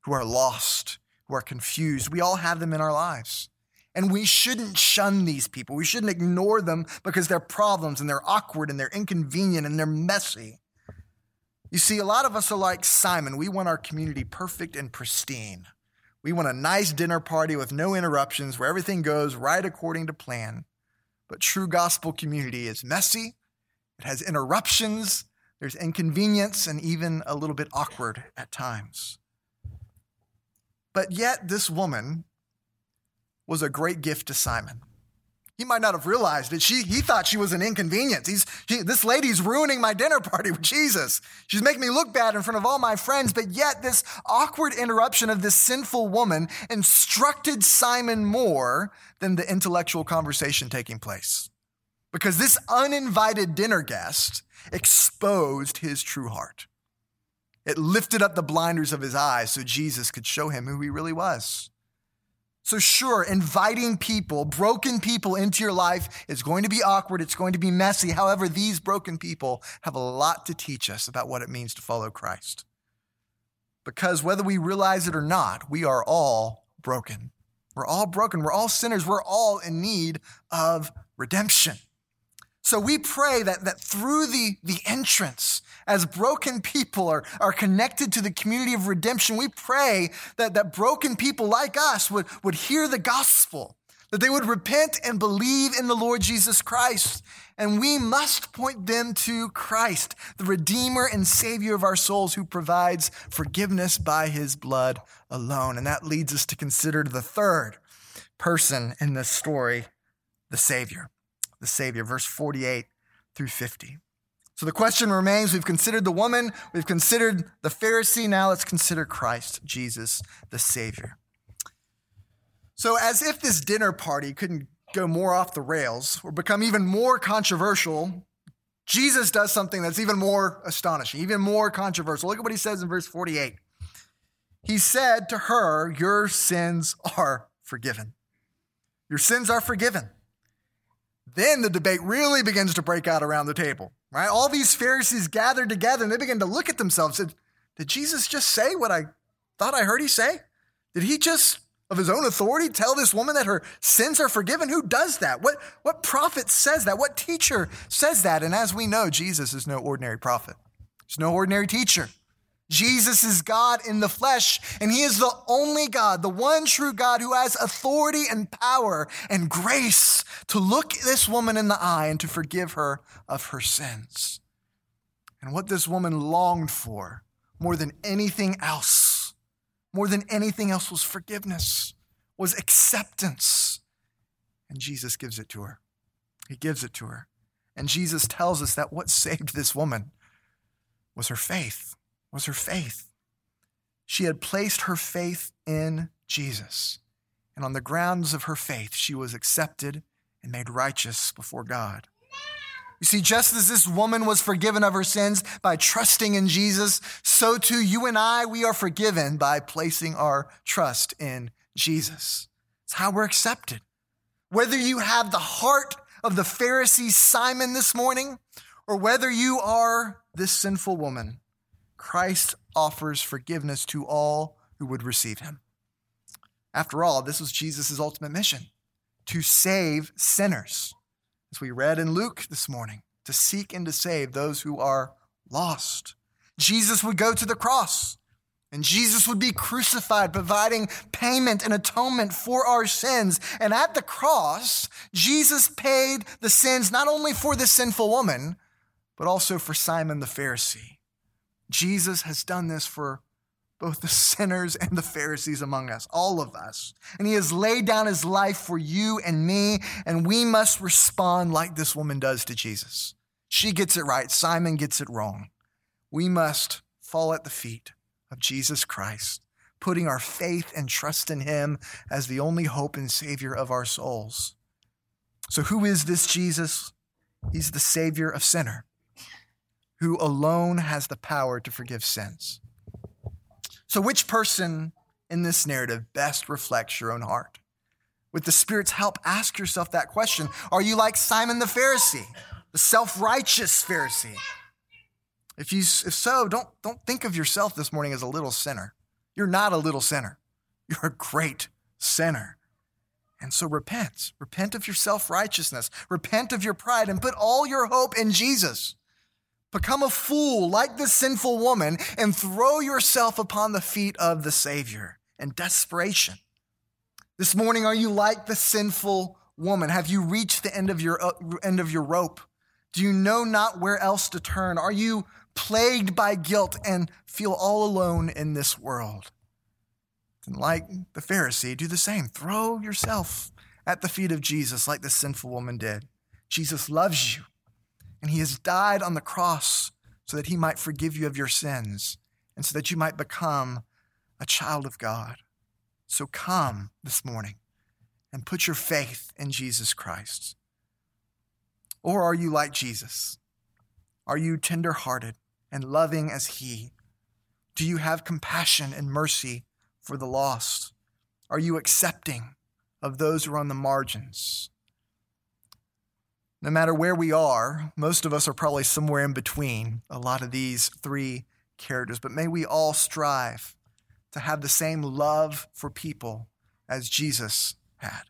who 0.00 0.12
are 0.12 0.24
lost, 0.24 0.98
who 1.32 1.36
are 1.36 1.42
confused. 1.42 2.12
We 2.12 2.20
all 2.20 2.36
have 2.36 2.60
them 2.60 2.74
in 2.74 2.80
our 2.82 2.92
lives. 2.92 3.48
And 3.94 4.12
we 4.12 4.24
shouldn't 4.26 4.78
shun 4.78 5.24
these 5.24 5.48
people. 5.48 5.76
We 5.76 5.84
shouldn't 5.84 6.12
ignore 6.12 6.60
them 6.60 6.84
because 7.02 7.28
they're 7.28 7.40
problems 7.40 8.00
and 8.00 8.08
they're 8.08 8.28
awkward 8.28 8.68
and 8.68 8.78
they're 8.78 8.90
inconvenient 8.92 9.66
and 9.66 9.78
they're 9.78 9.86
messy. 9.86 10.60
You 11.70 11.78
see, 11.78 11.98
a 11.98 12.04
lot 12.04 12.26
of 12.26 12.36
us 12.36 12.52
are 12.52 12.58
like 12.58 12.84
Simon. 12.84 13.38
We 13.38 13.48
want 13.48 13.68
our 13.68 13.78
community 13.78 14.24
perfect 14.24 14.76
and 14.76 14.92
pristine. 14.92 15.66
We 16.22 16.32
want 16.32 16.48
a 16.48 16.52
nice 16.52 16.92
dinner 16.92 17.18
party 17.18 17.56
with 17.56 17.72
no 17.72 17.94
interruptions 17.94 18.58
where 18.58 18.68
everything 18.68 19.00
goes 19.00 19.34
right 19.34 19.64
according 19.64 20.06
to 20.08 20.12
plan. 20.12 20.64
But 21.28 21.40
true 21.40 21.66
gospel 21.66 22.12
community 22.12 22.68
is 22.68 22.84
messy, 22.84 23.36
it 23.98 24.04
has 24.04 24.20
interruptions, 24.20 25.24
there's 25.60 25.74
inconvenience, 25.74 26.66
and 26.66 26.78
even 26.80 27.22
a 27.26 27.34
little 27.34 27.56
bit 27.56 27.68
awkward 27.72 28.24
at 28.36 28.52
times. 28.52 29.18
But 30.94 31.12
yet, 31.12 31.48
this 31.48 31.70
woman 31.70 32.24
was 33.46 33.62
a 33.62 33.68
great 33.68 34.00
gift 34.00 34.28
to 34.28 34.34
Simon. 34.34 34.82
He 35.58 35.64
might 35.64 35.82
not 35.82 35.94
have 35.94 36.06
realized 36.06 36.52
it. 36.52 36.62
She, 36.62 36.82
he 36.82 37.02
thought 37.02 37.26
she 37.26 37.36
was 37.36 37.52
an 37.52 37.62
inconvenience. 37.62 38.26
He's, 38.26 38.46
he, 38.66 38.82
this 38.82 39.04
lady's 39.04 39.40
ruining 39.40 39.80
my 39.80 39.94
dinner 39.94 40.18
party 40.18 40.50
with 40.50 40.62
Jesus. 40.62 41.20
She's 41.46 41.62
making 41.62 41.80
me 41.80 41.90
look 41.90 42.12
bad 42.12 42.34
in 42.34 42.42
front 42.42 42.56
of 42.56 42.66
all 42.66 42.78
my 42.78 42.96
friends. 42.96 43.32
But 43.32 43.50
yet, 43.50 43.82
this 43.82 44.02
awkward 44.26 44.72
interruption 44.74 45.30
of 45.30 45.42
this 45.42 45.54
sinful 45.54 46.08
woman 46.08 46.48
instructed 46.70 47.62
Simon 47.62 48.24
more 48.24 48.92
than 49.20 49.36
the 49.36 49.48
intellectual 49.48 50.04
conversation 50.04 50.68
taking 50.68 50.98
place. 50.98 51.50
Because 52.12 52.38
this 52.38 52.58
uninvited 52.68 53.54
dinner 53.54 53.82
guest 53.82 54.42
exposed 54.72 55.78
his 55.78 56.02
true 56.02 56.28
heart. 56.28 56.66
It 57.64 57.78
lifted 57.78 58.22
up 58.22 58.34
the 58.34 58.42
blinders 58.42 58.92
of 58.92 59.00
his 59.00 59.14
eyes 59.14 59.52
so 59.52 59.62
Jesus 59.62 60.10
could 60.10 60.26
show 60.26 60.48
him 60.48 60.66
who 60.66 60.80
he 60.80 60.90
really 60.90 61.12
was. 61.12 61.70
So, 62.64 62.78
sure, 62.78 63.24
inviting 63.24 63.96
people, 63.96 64.44
broken 64.44 65.00
people 65.00 65.34
into 65.34 65.64
your 65.64 65.72
life 65.72 66.24
is 66.28 66.44
going 66.44 66.62
to 66.62 66.68
be 66.68 66.82
awkward. 66.82 67.20
It's 67.20 67.34
going 67.34 67.52
to 67.54 67.58
be 67.58 67.72
messy. 67.72 68.10
However, 68.12 68.48
these 68.48 68.78
broken 68.78 69.18
people 69.18 69.62
have 69.82 69.96
a 69.96 70.00
lot 70.00 70.46
to 70.46 70.54
teach 70.54 70.88
us 70.88 71.08
about 71.08 71.28
what 71.28 71.42
it 71.42 71.48
means 71.48 71.74
to 71.74 71.82
follow 71.82 72.08
Christ. 72.10 72.64
Because 73.84 74.22
whether 74.22 74.44
we 74.44 74.58
realize 74.58 75.08
it 75.08 75.16
or 75.16 75.22
not, 75.22 75.68
we 75.68 75.84
are 75.84 76.04
all 76.04 76.68
broken. 76.80 77.32
We're 77.74 77.86
all 77.86 78.06
broken. 78.06 78.42
We're 78.42 78.52
all 78.52 78.68
sinners. 78.68 79.06
We're 79.06 79.22
all 79.22 79.58
in 79.58 79.82
need 79.82 80.20
of 80.52 80.92
redemption. 81.16 81.78
So 82.62 82.78
we 82.78 82.96
pray 82.98 83.42
that, 83.42 83.64
that 83.64 83.80
through 83.80 84.26
the, 84.26 84.56
the 84.62 84.78
entrance, 84.86 85.62
as 85.86 86.06
broken 86.06 86.60
people 86.60 87.08
are, 87.08 87.24
are 87.40 87.52
connected 87.52 88.12
to 88.12 88.22
the 88.22 88.30
community 88.30 88.74
of 88.74 88.86
redemption, 88.86 89.36
we 89.36 89.48
pray 89.48 90.10
that, 90.36 90.54
that 90.54 90.74
broken 90.74 91.16
people 91.16 91.48
like 91.48 91.76
us 91.76 92.10
would, 92.10 92.26
would 92.42 92.54
hear 92.54 92.88
the 92.88 92.98
gospel, 92.98 93.76
that 94.10 94.20
they 94.20 94.30
would 94.30 94.46
repent 94.46 95.00
and 95.04 95.18
believe 95.18 95.72
in 95.78 95.88
the 95.88 95.94
Lord 95.94 96.20
Jesus 96.20 96.62
Christ. 96.62 97.24
And 97.58 97.80
we 97.80 97.98
must 97.98 98.52
point 98.52 98.86
them 98.86 99.14
to 99.14 99.48
Christ, 99.50 100.14
the 100.38 100.44
Redeemer 100.44 101.08
and 101.12 101.26
Savior 101.26 101.74
of 101.74 101.84
our 101.84 101.96
souls, 101.96 102.34
who 102.34 102.44
provides 102.44 103.10
forgiveness 103.30 103.98
by 103.98 104.28
his 104.28 104.56
blood 104.56 105.00
alone. 105.30 105.78
And 105.78 105.86
that 105.86 106.04
leads 106.04 106.32
us 106.34 106.46
to 106.46 106.56
consider 106.56 107.04
the 107.04 107.22
third 107.22 107.76
person 108.38 108.94
in 109.00 109.14
this 109.14 109.28
story, 109.28 109.86
the 110.50 110.56
Savior 110.56 111.10
the 111.62 111.66
Savior. 111.66 112.04
Verse 112.04 112.26
48 112.26 112.86
through 113.34 113.46
50. 113.46 113.96
So 114.62 114.66
the 114.66 114.70
question 114.70 115.10
remains 115.10 115.52
we've 115.52 115.64
considered 115.64 116.04
the 116.04 116.12
woman, 116.12 116.52
we've 116.72 116.86
considered 116.86 117.50
the 117.62 117.68
Pharisee, 117.68 118.28
now 118.28 118.50
let's 118.50 118.64
consider 118.64 119.04
Christ, 119.04 119.64
Jesus, 119.64 120.22
the 120.50 120.58
Savior. 120.60 121.18
So, 122.76 122.96
as 122.96 123.22
if 123.22 123.40
this 123.40 123.60
dinner 123.60 123.90
party 123.90 124.32
couldn't 124.32 124.68
go 124.94 125.08
more 125.08 125.34
off 125.34 125.52
the 125.52 125.60
rails 125.60 126.20
or 126.22 126.30
become 126.30 126.62
even 126.62 126.86
more 126.86 127.18
controversial, 127.18 128.24
Jesus 128.86 129.32
does 129.32 129.50
something 129.50 129.82
that's 129.82 129.98
even 129.98 130.16
more 130.16 130.62
astonishing, 130.64 131.20
even 131.22 131.40
more 131.40 131.68
controversial. 131.68 132.28
Look 132.28 132.38
at 132.38 132.44
what 132.44 132.52
he 132.52 132.56
says 132.56 132.82
in 132.82 132.88
verse 132.88 133.08
48. 133.08 133.56
he 134.62 134.78
said 134.78 135.28
to 135.30 135.38
her, 135.38 135.92
Your 135.98 136.28
sins 136.28 136.94
are 137.16 137.48
forgiven. 137.64 138.12
Your 139.10 139.18
sins 139.18 139.50
are 139.50 139.60
forgiven. 139.60 140.10
Then 141.34 141.62
the 141.62 141.68
debate 141.68 142.00
really 142.00 142.44
begins 142.44 142.74
to 142.74 142.82
break 142.82 143.08
out 143.08 143.24
around 143.24 143.46
the 143.46 143.54
table, 143.54 143.92
right? 144.12 144.28
All 144.28 144.48
these 144.48 144.74
Pharisees 144.74 145.26
gathered 145.28 145.68
together 145.68 146.04
and 146.04 146.12
they 146.12 146.16
began 146.16 146.38
to 146.40 146.46
look 146.46 146.68
at 146.68 146.78
themselves 146.78 147.18
and 147.18 147.30
said, 147.30 147.38
did 147.76 147.88
Jesus 147.88 148.28
just 148.28 148.48
say 148.48 148.74
what 148.74 148.92
I 148.92 149.06
thought 149.58 149.74
I 149.74 149.84
heard 149.84 150.00
he 150.00 150.08
say? 150.08 150.40
Did 150.94 151.04
he 151.04 151.16
just, 151.16 151.58
of 151.90 151.96
his 151.96 152.10
own 152.10 152.24
authority, 152.26 152.68
tell 152.68 152.94
this 152.94 153.14
woman 153.14 153.34
that 153.34 153.46
her 153.46 153.62
sins 153.80 154.20
are 154.20 154.28
forgiven? 154.28 154.68
Who 154.68 154.82
does 154.82 155.18
that? 155.18 155.42
What, 155.42 155.56
what 155.82 156.02
prophet 156.02 156.50
says 156.50 156.84
that? 156.84 156.98
What 156.98 157.16
teacher 157.16 157.70
says 157.88 158.22
that? 158.22 158.42
And 158.42 158.54
as 158.54 158.74
we 158.74 158.86
know, 158.86 159.08
Jesus 159.08 159.54
is 159.54 159.66
no 159.66 159.78
ordinary 159.78 160.18
prophet, 160.18 160.56
he's 161.06 161.18
no 161.18 161.32
ordinary 161.32 161.66
teacher. 161.66 162.10
Jesus 162.72 163.22
is 163.22 163.42
God 163.42 163.80
in 163.86 164.00
the 164.00 164.08
flesh, 164.08 164.58
and 164.80 164.90
He 164.90 165.02
is 165.02 165.18
the 165.18 165.30
only 165.46 165.88
God, 165.88 166.22
the 166.22 166.30
one 166.30 166.64
true 166.64 166.94
God 166.94 167.20
who 167.20 167.34
has 167.34 167.54
authority 167.56 168.24
and 168.30 168.50
power 168.50 169.08
and 169.28 169.50
grace 169.50 170.24
to 170.46 170.58
look 170.58 170.94
this 170.94 171.28
woman 171.28 171.58
in 171.58 171.68
the 171.68 171.80
eye 171.80 172.06
and 172.06 172.18
to 172.20 172.26
forgive 172.26 172.72
her 172.72 173.02
of 173.28 173.46
her 173.48 173.60
sins. 173.60 174.40
And 175.42 175.52
what 175.52 175.68
this 175.68 175.86
woman 175.86 176.18
longed 176.18 176.70
for 176.70 177.24
more 177.60 177.76
than 177.76 177.92
anything 178.02 178.56
else, 178.60 179.34
more 179.92 180.08
than 180.08 180.24
anything 180.30 180.70
else, 180.70 180.90
was 180.90 181.02
forgiveness, 181.02 181.92
was 182.38 182.58
acceptance. 182.58 183.80
And 184.70 184.78
Jesus 184.78 185.18
gives 185.18 185.38
it 185.38 185.50
to 185.50 185.62
her. 185.62 185.80
He 186.48 186.56
gives 186.56 186.82
it 186.82 186.94
to 186.94 187.06
her. 187.06 187.26
And 187.76 187.88
Jesus 187.88 188.26
tells 188.26 188.62
us 188.62 188.74
that 188.76 188.94
what 188.94 189.10
saved 189.10 189.54
this 189.54 189.74
woman 189.74 190.12
was 191.14 191.28
her 191.28 191.36
faith 191.36 191.96
was 192.32 192.46
her 192.46 192.52
faith. 192.52 193.08
She 194.06 194.24
had 194.24 194.40
placed 194.40 194.82
her 194.82 194.96
faith 194.96 195.52
in 195.66 196.08
Jesus. 196.26 196.98
And 197.54 197.64
on 197.64 197.72
the 197.72 197.80
grounds 197.80 198.34
of 198.34 198.44
her 198.44 198.56
faith, 198.56 198.94
she 198.94 199.14
was 199.14 199.34
accepted 199.34 200.02
and 200.42 200.50
made 200.50 200.70
righteous 200.70 201.32
before 201.32 201.64
God. 201.64 202.08
You 203.00 203.06
see, 203.06 203.20
just 203.20 203.52
as 203.52 203.68
this 203.68 203.86
woman 203.86 204.26
was 204.26 204.40
forgiven 204.40 204.84
of 204.84 204.92
her 204.92 205.02
sins 205.02 205.42
by 205.60 205.74
trusting 205.74 206.34
in 206.34 206.46
Jesus, 206.46 207.00
so 207.24 207.58
too 207.58 207.80
you 207.82 208.06
and 208.06 208.16
I, 208.16 208.46
we 208.46 208.64
are 208.64 208.72
forgiven 208.72 209.36
by 209.36 209.58
placing 209.58 210.14
our 210.14 210.48
trust 210.64 211.12
in 211.18 211.50
Jesus. 211.76 212.48
It's 212.84 212.94
how 212.94 213.10
we're 213.10 213.24
accepted. 213.24 213.80
Whether 214.50 214.78
you 214.78 215.00
have 215.00 215.30
the 215.32 215.38
heart 215.38 215.96
of 216.22 216.36
the 216.36 216.42
Pharisee 216.42 217.10
Simon 217.10 217.72
this 217.72 217.92
morning, 217.92 218.38
or 218.86 218.96
whether 218.96 219.30
you 219.30 219.58
are 219.58 220.22
this 220.34 220.52
sinful 220.52 220.96
woman, 220.96 221.40
Christ 222.02 222.56
offers 222.74 223.22
forgiveness 223.22 223.86
to 223.86 224.04
all 224.04 224.58
who 224.80 224.86
would 224.86 225.04
receive 225.04 225.38
him. 225.38 225.60
After 226.74 227.04
all, 227.04 227.22
this 227.22 227.38
was 227.38 227.52
Jesus' 227.52 228.00
ultimate 228.00 228.32
mission 228.32 228.66
to 229.26 229.40
save 229.40 230.12
sinners. 230.16 230.94
As 231.54 231.60
we 231.60 231.70
read 231.70 232.00
in 232.00 232.12
Luke 232.12 232.46
this 232.50 232.68
morning, 232.68 233.02
to 233.24 233.32
seek 233.32 233.72
and 233.72 233.86
to 233.86 233.92
save 233.92 234.32
those 234.32 234.62
who 234.62 234.80
are 234.80 235.12
lost. 235.48 236.16
Jesus 236.58 237.04
would 237.04 237.16
go 237.16 237.34
to 237.34 237.46
the 237.46 237.54
cross 237.54 238.18
and 238.72 238.82
Jesus 238.82 239.28
would 239.28 239.38
be 239.38 239.52
crucified, 239.52 240.32
providing 240.32 240.88
payment 241.12 241.64
and 241.64 241.72
atonement 241.72 242.32
for 242.32 242.66
our 242.66 242.88
sins. 242.88 243.38
And 243.60 243.72
at 243.72 243.94
the 243.94 244.02
cross, 244.02 244.88
Jesus 245.14 245.68
paid 245.68 246.24
the 246.40 246.50
sins 246.50 246.90
not 246.90 247.06
only 247.06 247.32
for 247.32 247.54
the 247.54 247.68
sinful 247.68 248.10
woman, 248.10 248.56
but 249.16 249.28
also 249.28 249.56
for 249.58 249.72
Simon 249.72 250.18
the 250.18 250.26
Pharisee. 250.26 250.98
Jesus 251.72 252.22
has 252.22 252.44
done 252.44 252.68
this 252.68 252.86
for 252.86 253.20
both 253.80 254.00
the 254.00 254.08
sinners 254.08 254.76
and 254.76 254.96
the 254.96 255.02
Pharisees 255.02 255.60
among 255.60 255.90
us, 255.90 256.06
all 256.10 256.40
of 256.40 256.54
us. 256.54 256.94
And 257.18 257.26
he 257.26 257.34
has 257.34 257.52
laid 257.52 257.84
down 257.84 258.06
his 258.06 258.24
life 258.24 258.56
for 258.56 258.78
you 258.78 259.20
and 259.24 259.46
me, 259.46 259.80
and 260.06 260.26
we 260.26 260.44
must 260.44 260.80
respond 260.80 261.52
like 261.52 261.74
this 261.74 261.96
woman 261.96 262.20
does 262.20 262.44
to 262.46 262.54
Jesus. 262.54 263.14
She 263.48 263.72
gets 263.72 263.96
it 263.96 264.04
right, 264.04 264.30
Simon 264.30 264.76
gets 264.76 265.00
it 265.00 265.10
wrong. 265.10 265.50
We 266.10 266.28
must 266.28 266.82
fall 267.00 267.34
at 267.34 267.44
the 267.44 267.50
feet 267.50 267.92
of 268.30 268.38
Jesus 268.38 268.84
Christ, 268.84 269.42
putting 269.80 270.06
our 270.06 270.18
faith 270.18 270.72
and 270.74 270.88
trust 270.88 271.30
in 271.30 271.40
him 271.40 271.78
as 272.10 272.26
the 272.26 272.40
only 272.40 272.64
hope 272.64 272.96
and 272.96 273.10
Savior 273.10 273.54
of 273.54 273.70
our 273.70 273.84
souls. 273.84 274.54
So, 275.50 275.62
who 275.62 275.84
is 275.84 276.04
this 276.04 276.26
Jesus? 276.26 276.92
He's 277.52 277.72
the 277.72 277.78
Savior 277.78 278.30
of 278.30 278.42
sinner 278.42 278.86
who 280.02 280.18
alone 280.20 280.78
has 280.78 281.06
the 281.06 281.16
power 281.16 281.60
to 281.60 281.70
forgive 281.70 282.04
sins. 282.04 282.60
So, 283.86 284.00
which 284.00 284.26
person 284.26 284.90
in 285.30 285.44
this 285.44 285.64
narrative 285.64 286.12
best 286.12 286.48
reflects 286.48 287.00
your 287.00 287.12
own 287.12 287.20
heart? 287.20 287.60
With 288.32 288.44
the 288.44 288.50
Spirit's 288.50 288.90
help, 288.90 289.16
ask 289.24 289.60
yourself 289.60 289.92
that 289.92 290.08
question. 290.08 290.48
Are 290.72 290.82
you 290.82 290.96
like 290.96 291.16
Simon 291.16 291.60
the 291.60 291.66
Pharisee, 291.66 292.26
the 292.72 292.78
self 292.78 293.20
righteous 293.20 293.84
Pharisee? 293.84 294.34
If, 295.56 295.72
you, 295.72 295.80
if 295.80 296.14
so, 296.14 296.48
don't, 296.48 296.66
don't 296.82 297.06
think 297.06 297.22
of 297.22 297.36
yourself 297.36 297.76
this 297.76 297.92
morning 297.92 298.12
as 298.12 298.22
a 298.22 298.26
little 298.26 298.50
sinner. 298.50 298.94
You're 299.36 299.46
not 299.46 299.72
a 299.72 299.76
little 299.76 300.00
sinner, 300.00 300.38
you're 300.88 301.12
a 301.12 301.14
great 301.16 301.68
sinner. 301.98 302.56
And 303.40 303.52
so 303.52 303.68
repent. 303.68 304.32
Repent 304.40 304.74
of 304.74 304.88
your 304.88 304.94
self 304.94 305.30
righteousness. 305.30 305.90
Repent 306.08 306.52
of 306.52 306.64
your 306.64 306.74
pride 306.74 307.08
and 307.08 307.22
put 307.22 307.34
all 307.38 307.68
your 307.68 307.86
hope 307.86 308.18
in 308.18 308.32
Jesus. 308.32 308.96
Become 309.72 310.02
a 310.02 310.10
fool 310.10 310.68
like 310.68 310.98
this 310.98 311.14
sinful 311.14 311.58
woman 311.58 311.96
and 312.18 312.36
throw 312.36 312.80
yourself 312.80 313.38
upon 313.38 313.72
the 313.72 313.80
feet 313.80 314.16
of 314.18 314.44
the 314.44 314.52
Savior 314.52 315.18
in 315.38 315.50
desperation. 315.56 316.34
This 317.38 317.54
morning, 317.54 317.86
are 317.86 317.94
you 317.94 318.10
like 318.10 318.44
the 318.44 318.54
sinful 318.54 319.38
woman? 319.56 319.88
Have 319.88 320.08
you 320.08 320.22
reached 320.22 320.62
the 320.62 320.76
end 320.76 320.90
of 320.90 321.00
your 321.00 321.24
uh, 321.24 321.32
end 321.62 321.80
of 321.80 321.90
your 321.90 322.02
rope? 322.02 322.40
Do 322.92 323.02
you 323.02 323.14
know 323.14 323.44
not 323.44 323.80
where 323.80 323.98
else 323.98 324.28
to 324.30 324.40
turn? 324.40 324.76
Are 324.76 324.92
you 324.92 325.24
plagued 325.54 326.14
by 326.14 326.34
guilt 326.34 326.76
and 326.84 327.10
feel 327.26 327.52
all 327.52 327.86
alone 327.86 328.28
in 328.28 328.52
this 328.52 328.78
world? 328.78 329.32
And 330.46 330.56
like 330.56 330.86
the 331.14 331.22
Pharisee, 331.22 331.76
do 331.76 331.86
the 331.86 331.96
same. 331.96 332.26
Throw 332.26 332.78
yourself 332.78 333.52
at 333.86 334.02
the 334.02 334.08
feet 334.08 334.32
of 334.32 334.42
Jesus 334.42 334.86
like 334.86 335.00
the 335.00 335.08
sinful 335.08 335.48
woman 335.48 335.78
did. 335.78 336.06
Jesus 336.50 336.90
loves 336.90 337.36
you. 337.36 337.44
And 338.22 338.30
he 338.30 338.38
has 338.38 338.58
died 338.58 339.02
on 339.02 339.14
the 339.14 339.20
cross 339.20 339.90
so 340.26 340.36
that 340.36 340.46
he 340.46 340.56
might 340.56 340.78
forgive 340.78 341.16
you 341.16 341.26
of 341.26 341.36
your 341.36 341.48
sins 341.48 342.16
and 342.56 342.64
so 342.64 342.72
that 342.78 342.90
you 342.90 342.96
might 342.96 343.16
become 343.16 343.82
a 344.40 344.46
child 344.46 344.86
of 344.86 344.96
God. 344.96 345.36
So 346.06 346.26
come 346.26 346.90
this 347.02 347.24
morning 347.24 347.56
and 348.32 348.46
put 348.46 348.66
your 348.66 348.74
faith 348.74 349.32
in 349.36 349.50
Jesus 349.50 349.92
Christ. 349.92 350.56
Or 352.02 352.22
are 352.22 352.34
you 352.34 352.50
like 352.50 352.72
Jesus? 352.72 353.38
Are 354.26 354.36
you 354.36 354.56
tenderhearted 354.56 355.34
and 355.70 355.84
loving 355.84 356.30
as 356.30 356.58
he? 356.58 356.92
Do 357.74 357.84
you 357.86 357.96
have 357.96 358.24
compassion 358.24 358.92
and 358.92 359.10
mercy 359.10 359.64
for 360.00 360.16
the 360.16 360.26
lost? 360.26 360.92
Are 361.48 361.58
you 361.58 361.76
accepting 361.76 362.54
of 363.00 363.18
those 363.18 363.44
who 363.44 363.54
are 363.54 363.58
on 363.58 363.68
the 363.68 363.74
margins? 363.74 364.70
No 366.62 366.70
matter 366.70 366.94
where 366.94 367.14
we 367.14 367.32
are, 367.32 367.92
most 367.96 368.24
of 368.24 368.32
us 368.32 368.46
are 368.46 368.54
probably 368.54 368.84
somewhere 368.84 369.24
in 369.24 369.32
between 369.32 370.02
a 370.08 370.18
lot 370.18 370.42
of 370.42 370.52
these 370.52 370.88
three 371.02 371.44
characters, 371.76 372.20
but 372.20 372.30
may 372.30 372.46
we 372.46 372.64
all 372.64 372.92
strive 372.92 373.74
to 374.30 374.38
have 374.38 374.60
the 374.60 374.68
same 374.68 375.02
love 375.02 375.66
for 375.72 375.90
people 375.90 376.46
as 376.88 377.08
Jesus 377.08 377.74
had. 377.96 378.22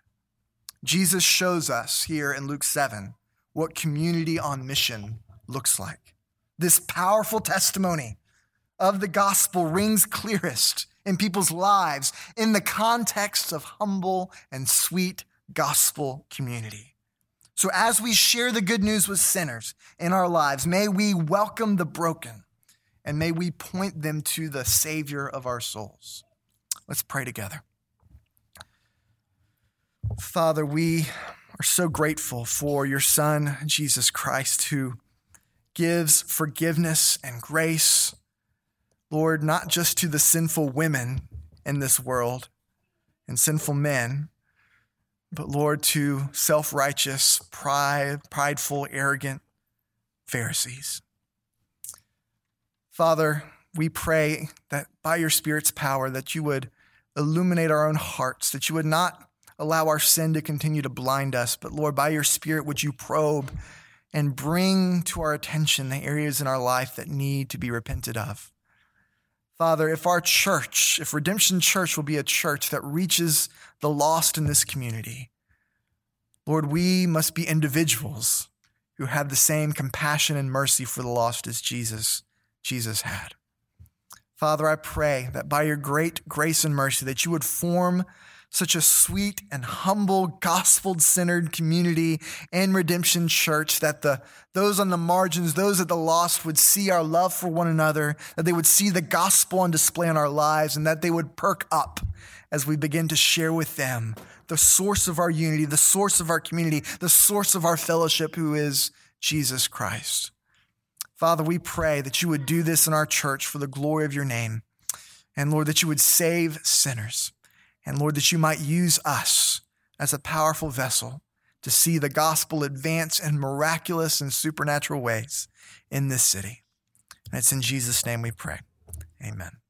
Jesus 0.83 1.23
shows 1.23 1.69
us 1.69 2.05
here 2.05 2.33
in 2.33 2.47
Luke 2.47 2.65
7 2.65 3.15
what 3.53 3.75
community 3.75 4.39
on 4.39 4.67
mission 4.67 5.19
looks 5.47 5.79
like. 5.79 6.15
This 6.59 6.81
powerful 6.81 7.41
testimony 7.41 8.17
of 8.79 9.01
the 9.01 9.09
gospel 9.09 9.67
rings 9.67 10.07
clearest 10.07 10.87
in 11.05 11.19
people's 11.19 11.51
lives 11.51 12.13
in 12.37 12.55
the 12.55 12.61
context 12.63 13.53
of 13.53 13.65
humble 13.65 14.33
and 14.51 14.69
sweet 14.69 15.25
gospel 15.53 16.25
community. 16.31 16.92
So, 17.63 17.71
as 17.73 18.01
we 18.01 18.13
share 18.13 18.51
the 18.51 18.61
good 18.61 18.83
news 18.83 19.07
with 19.07 19.21
sinners 19.21 19.77
in 19.97 20.13
our 20.13 20.27
lives, 20.27 20.67
may 20.67 20.89
we 20.89 21.15
welcome 21.15 21.77
the 21.77 21.85
broken 21.85 22.43
and 23.05 23.21
may 23.21 23.31
we 23.31 23.53
point 23.53 24.03
them 24.03 24.21
to 24.23 24.49
the 24.49 24.65
Savior 24.65 25.29
of 25.29 25.47
our 25.47 25.61
souls. 25.61 26.25
Let's 26.89 27.05
pray 27.05 27.25
together. 27.25 27.63
Father, 30.19 30.67
we 30.67 31.07
are 31.57 31.63
so 31.63 31.89
grateful 31.89 32.45
for 32.45 32.85
your 32.85 32.99
Son, 32.99 33.57
Jesus 33.65 34.11
Christ, 34.11 34.71
who 34.71 34.95
gives 35.73 36.23
forgiveness 36.23 37.17
and 37.23 37.41
grace, 37.41 38.13
Lord, 39.09 39.45
not 39.45 39.69
just 39.69 39.97
to 39.99 40.09
the 40.09 40.19
sinful 40.19 40.71
women 40.71 41.29
in 41.65 41.79
this 41.79 42.01
world 42.01 42.49
and 43.29 43.39
sinful 43.39 43.75
men, 43.75 44.31
but 45.33 45.49
Lord, 45.49 45.83
to 45.85 46.29
self 46.33 46.73
righteous, 46.73 47.41
pride, 47.51 48.21
prideful, 48.31 48.87
arrogant 48.91 49.41
Pharisees. 50.27 51.03
Father, 52.91 53.45
we 53.75 53.89
pray 53.89 54.49
that 54.69 54.87
by 55.03 55.17
your 55.17 55.31
Spirit's 55.31 55.71
power, 55.71 56.11
that 56.11 56.35
you 56.35 56.43
would 56.43 56.71
illuminate 57.17 57.71
our 57.71 57.89
own 57.89 57.95
hearts, 57.95 58.51
that 58.51 58.69
you 58.69 58.75
would 58.75 58.87
not 58.87 59.29
allow 59.59 59.87
our 59.87 59.99
sin 59.99 60.35
to 60.35 60.43
continue 60.43 60.83
to 60.83 60.89
blind 60.89 61.35
us, 61.35 61.57
but 61.57 61.73
Lord, 61.73 61.95
by 61.95 62.11
your 62.11 62.25
Spirit, 62.25 62.67
would 62.67 62.83
you 62.83 62.93
probe 62.93 63.51
and 64.13 64.37
bring 64.37 65.03
to 65.03 65.23
our 65.23 65.33
attention 65.33 65.89
the 65.89 65.97
areas 65.97 66.41
in 66.41 66.47
our 66.47 66.61
life 66.61 66.97
that 66.97 67.09
need 67.09 67.49
to 67.51 67.59
be 67.59 67.71
repented 67.71 68.17
of. 68.17 68.53
Father, 69.63 69.89
if 69.89 70.09
our 70.09 70.21
church, 70.21 70.99
if 71.01 71.15
Redemption 71.15 71.61
Church 71.61 71.97
will 71.97 72.03
be 72.03 72.17
a 72.17 72.25
church 72.25 72.71
that 72.71 72.83
reaches 72.83 73.49
the 73.81 73.89
lost 73.89 74.37
in 74.37 74.49
this 74.49 74.65
community, 74.65 75.31
Lord, 76.49 76.67
we 76.67 77.07
must 77.07 77.37
be 77.37 77.47
individuals 77.47 78.49
who 78.99 79.05
have 79.05 79.29
the 79.29 79.37
same 79.37 79.71
compassion 79.71 80.37
and 80.37 80.51
mercy 80.51 80.85
for 80.85 81.03
the 81.03 81.09
lost 81.09 81.47
as 81.47 81.61
Jesus, 81.61 82.25
Jesus 82.65 83.03
had. 83.03 83.35
Father, 84.35 84.67
I 84.67 84.75
pray 84.75 85.29
that 85.33 85.49
by 85.49 85.63
your 85.63 85.77
great 85.77 86.29
grace 86.29 86.65
and 86.65 86.75
mercy 86.75 87.07
that 87.07 87.25
you 87.25 87.31
would 87.31 87.45
form 87.45 88.05
such 88.53 88.75
a 88.75 88.83
sweet 88.83 89.41
and 89.51 89.65
humble, 89.65 90.27
gospel 90.27 90.99
centered 90.99 91.53
community 91.53 92.21
and 92.53 92.75
redemption 92.75 93.27
church 93.27 93.81
that 93.81 94.03
the, 94.03 94.21
those 94.53 94.79
on 94.79 94.91
the 94.91 94.99
margins, 94.99 95.55
those 95.55 95.81
at 95.81 95.89
the 95.89 95.97
lost 95.97 96.45
would 96.45 96.59
see 96.59 96.91
our 96.91 97.03
love 97.03 97.33
for 97.33 97.49
one 97.49 97.67
another, 97.67 98.15
that 98.37 98.45
they 98.45 98.53
would 98.53 98.67
see 98.67 98.91
the 98.91 99.01
gospel 99.01 99.61
on 99.61 99.71
display 99.71 100.07
in 100.07 100.19
our 100.19 100.29
lives, 100.29 100.77
and 100.77 100.87
that 100.87 101.01
they 101.01 101.11
would 101.11 101.35
perk 101.35 101.67
up 101.73 102.01
as 102.53 102.67
we 102.67 102.77
begin 102.77 103.09
to 103.09 103.17
share 103.17 103.55
with 103.55 103.77
them 103.77 104.15
the 104.49 104.59
source 104.59 105.09
of 105.09 105.19
our 105.19 105.31
unity, 105.31 105.65
the 105.65 105.79
source 105.79 106.21
of 106.21 106.29
our 106.29 106.41
community, 106.41 106.83
the 107.01 107.09
source 107.09 107.55
of 107.55 107.65
our 107.65 107.79
fellowship, 107.79 108.37
who 108.37 108.55
is 108.55 108.91
Jesus 109.19 109.67
Christ. 109.67 110.31
Father, 111.15 111.43
we 111.43 111.59
pray 111.59 112.03
that 112.03 112.21
you 112.21 112.29
would 112.29 112.45
do 112.45 112.63
this 112.63 112.87
in 112.87 112.93
our 112.93 113.07
church 113.07 113.47
for 113.47 113.57
the 113.57 113.67
glory 113.67 114.05
of 114.05 114.13
your 114.13 114.27
name. 114.27 114.63
And 115.35 115.51
Lord, 115.51 115.69
that 115.69 115.81
you 115.81 115.89
would 115.89 116.01
save 116.01 116.59
sinners. 116.63 117.33
And 117.85 117.99
Lord, 117.99 118.15
that 118.15 118.31
you 118.31 118.39
might 118.39 118.61
use 118.61 118.99
us 119.05 119.61
as 119.99 120.13
a 120.13 120.19
powerful 120.19 120.71
vessel 120.71 121.23
to 121.63 121.71
see 121.71 121.99
the 121.99 122.09
gospel 122.09 122.65
advance 122.65 123.19
in 123.19 123.39
miraculous 123.39 124.21
and 124.21 124.33
supernatural 124.33 125.01
ways 125.01 125.49
in 125.91 126.09
this 126.09 126.25
city. 126.25 126.63
And 127.31 127.39
it's 127.39 127.53
in 127.53 127.63
Jesus' 127.63 128.05
name 128.05 128.23
we 128.23 128.31
pray. 128.31 128.61
Amen. 129.25 129.62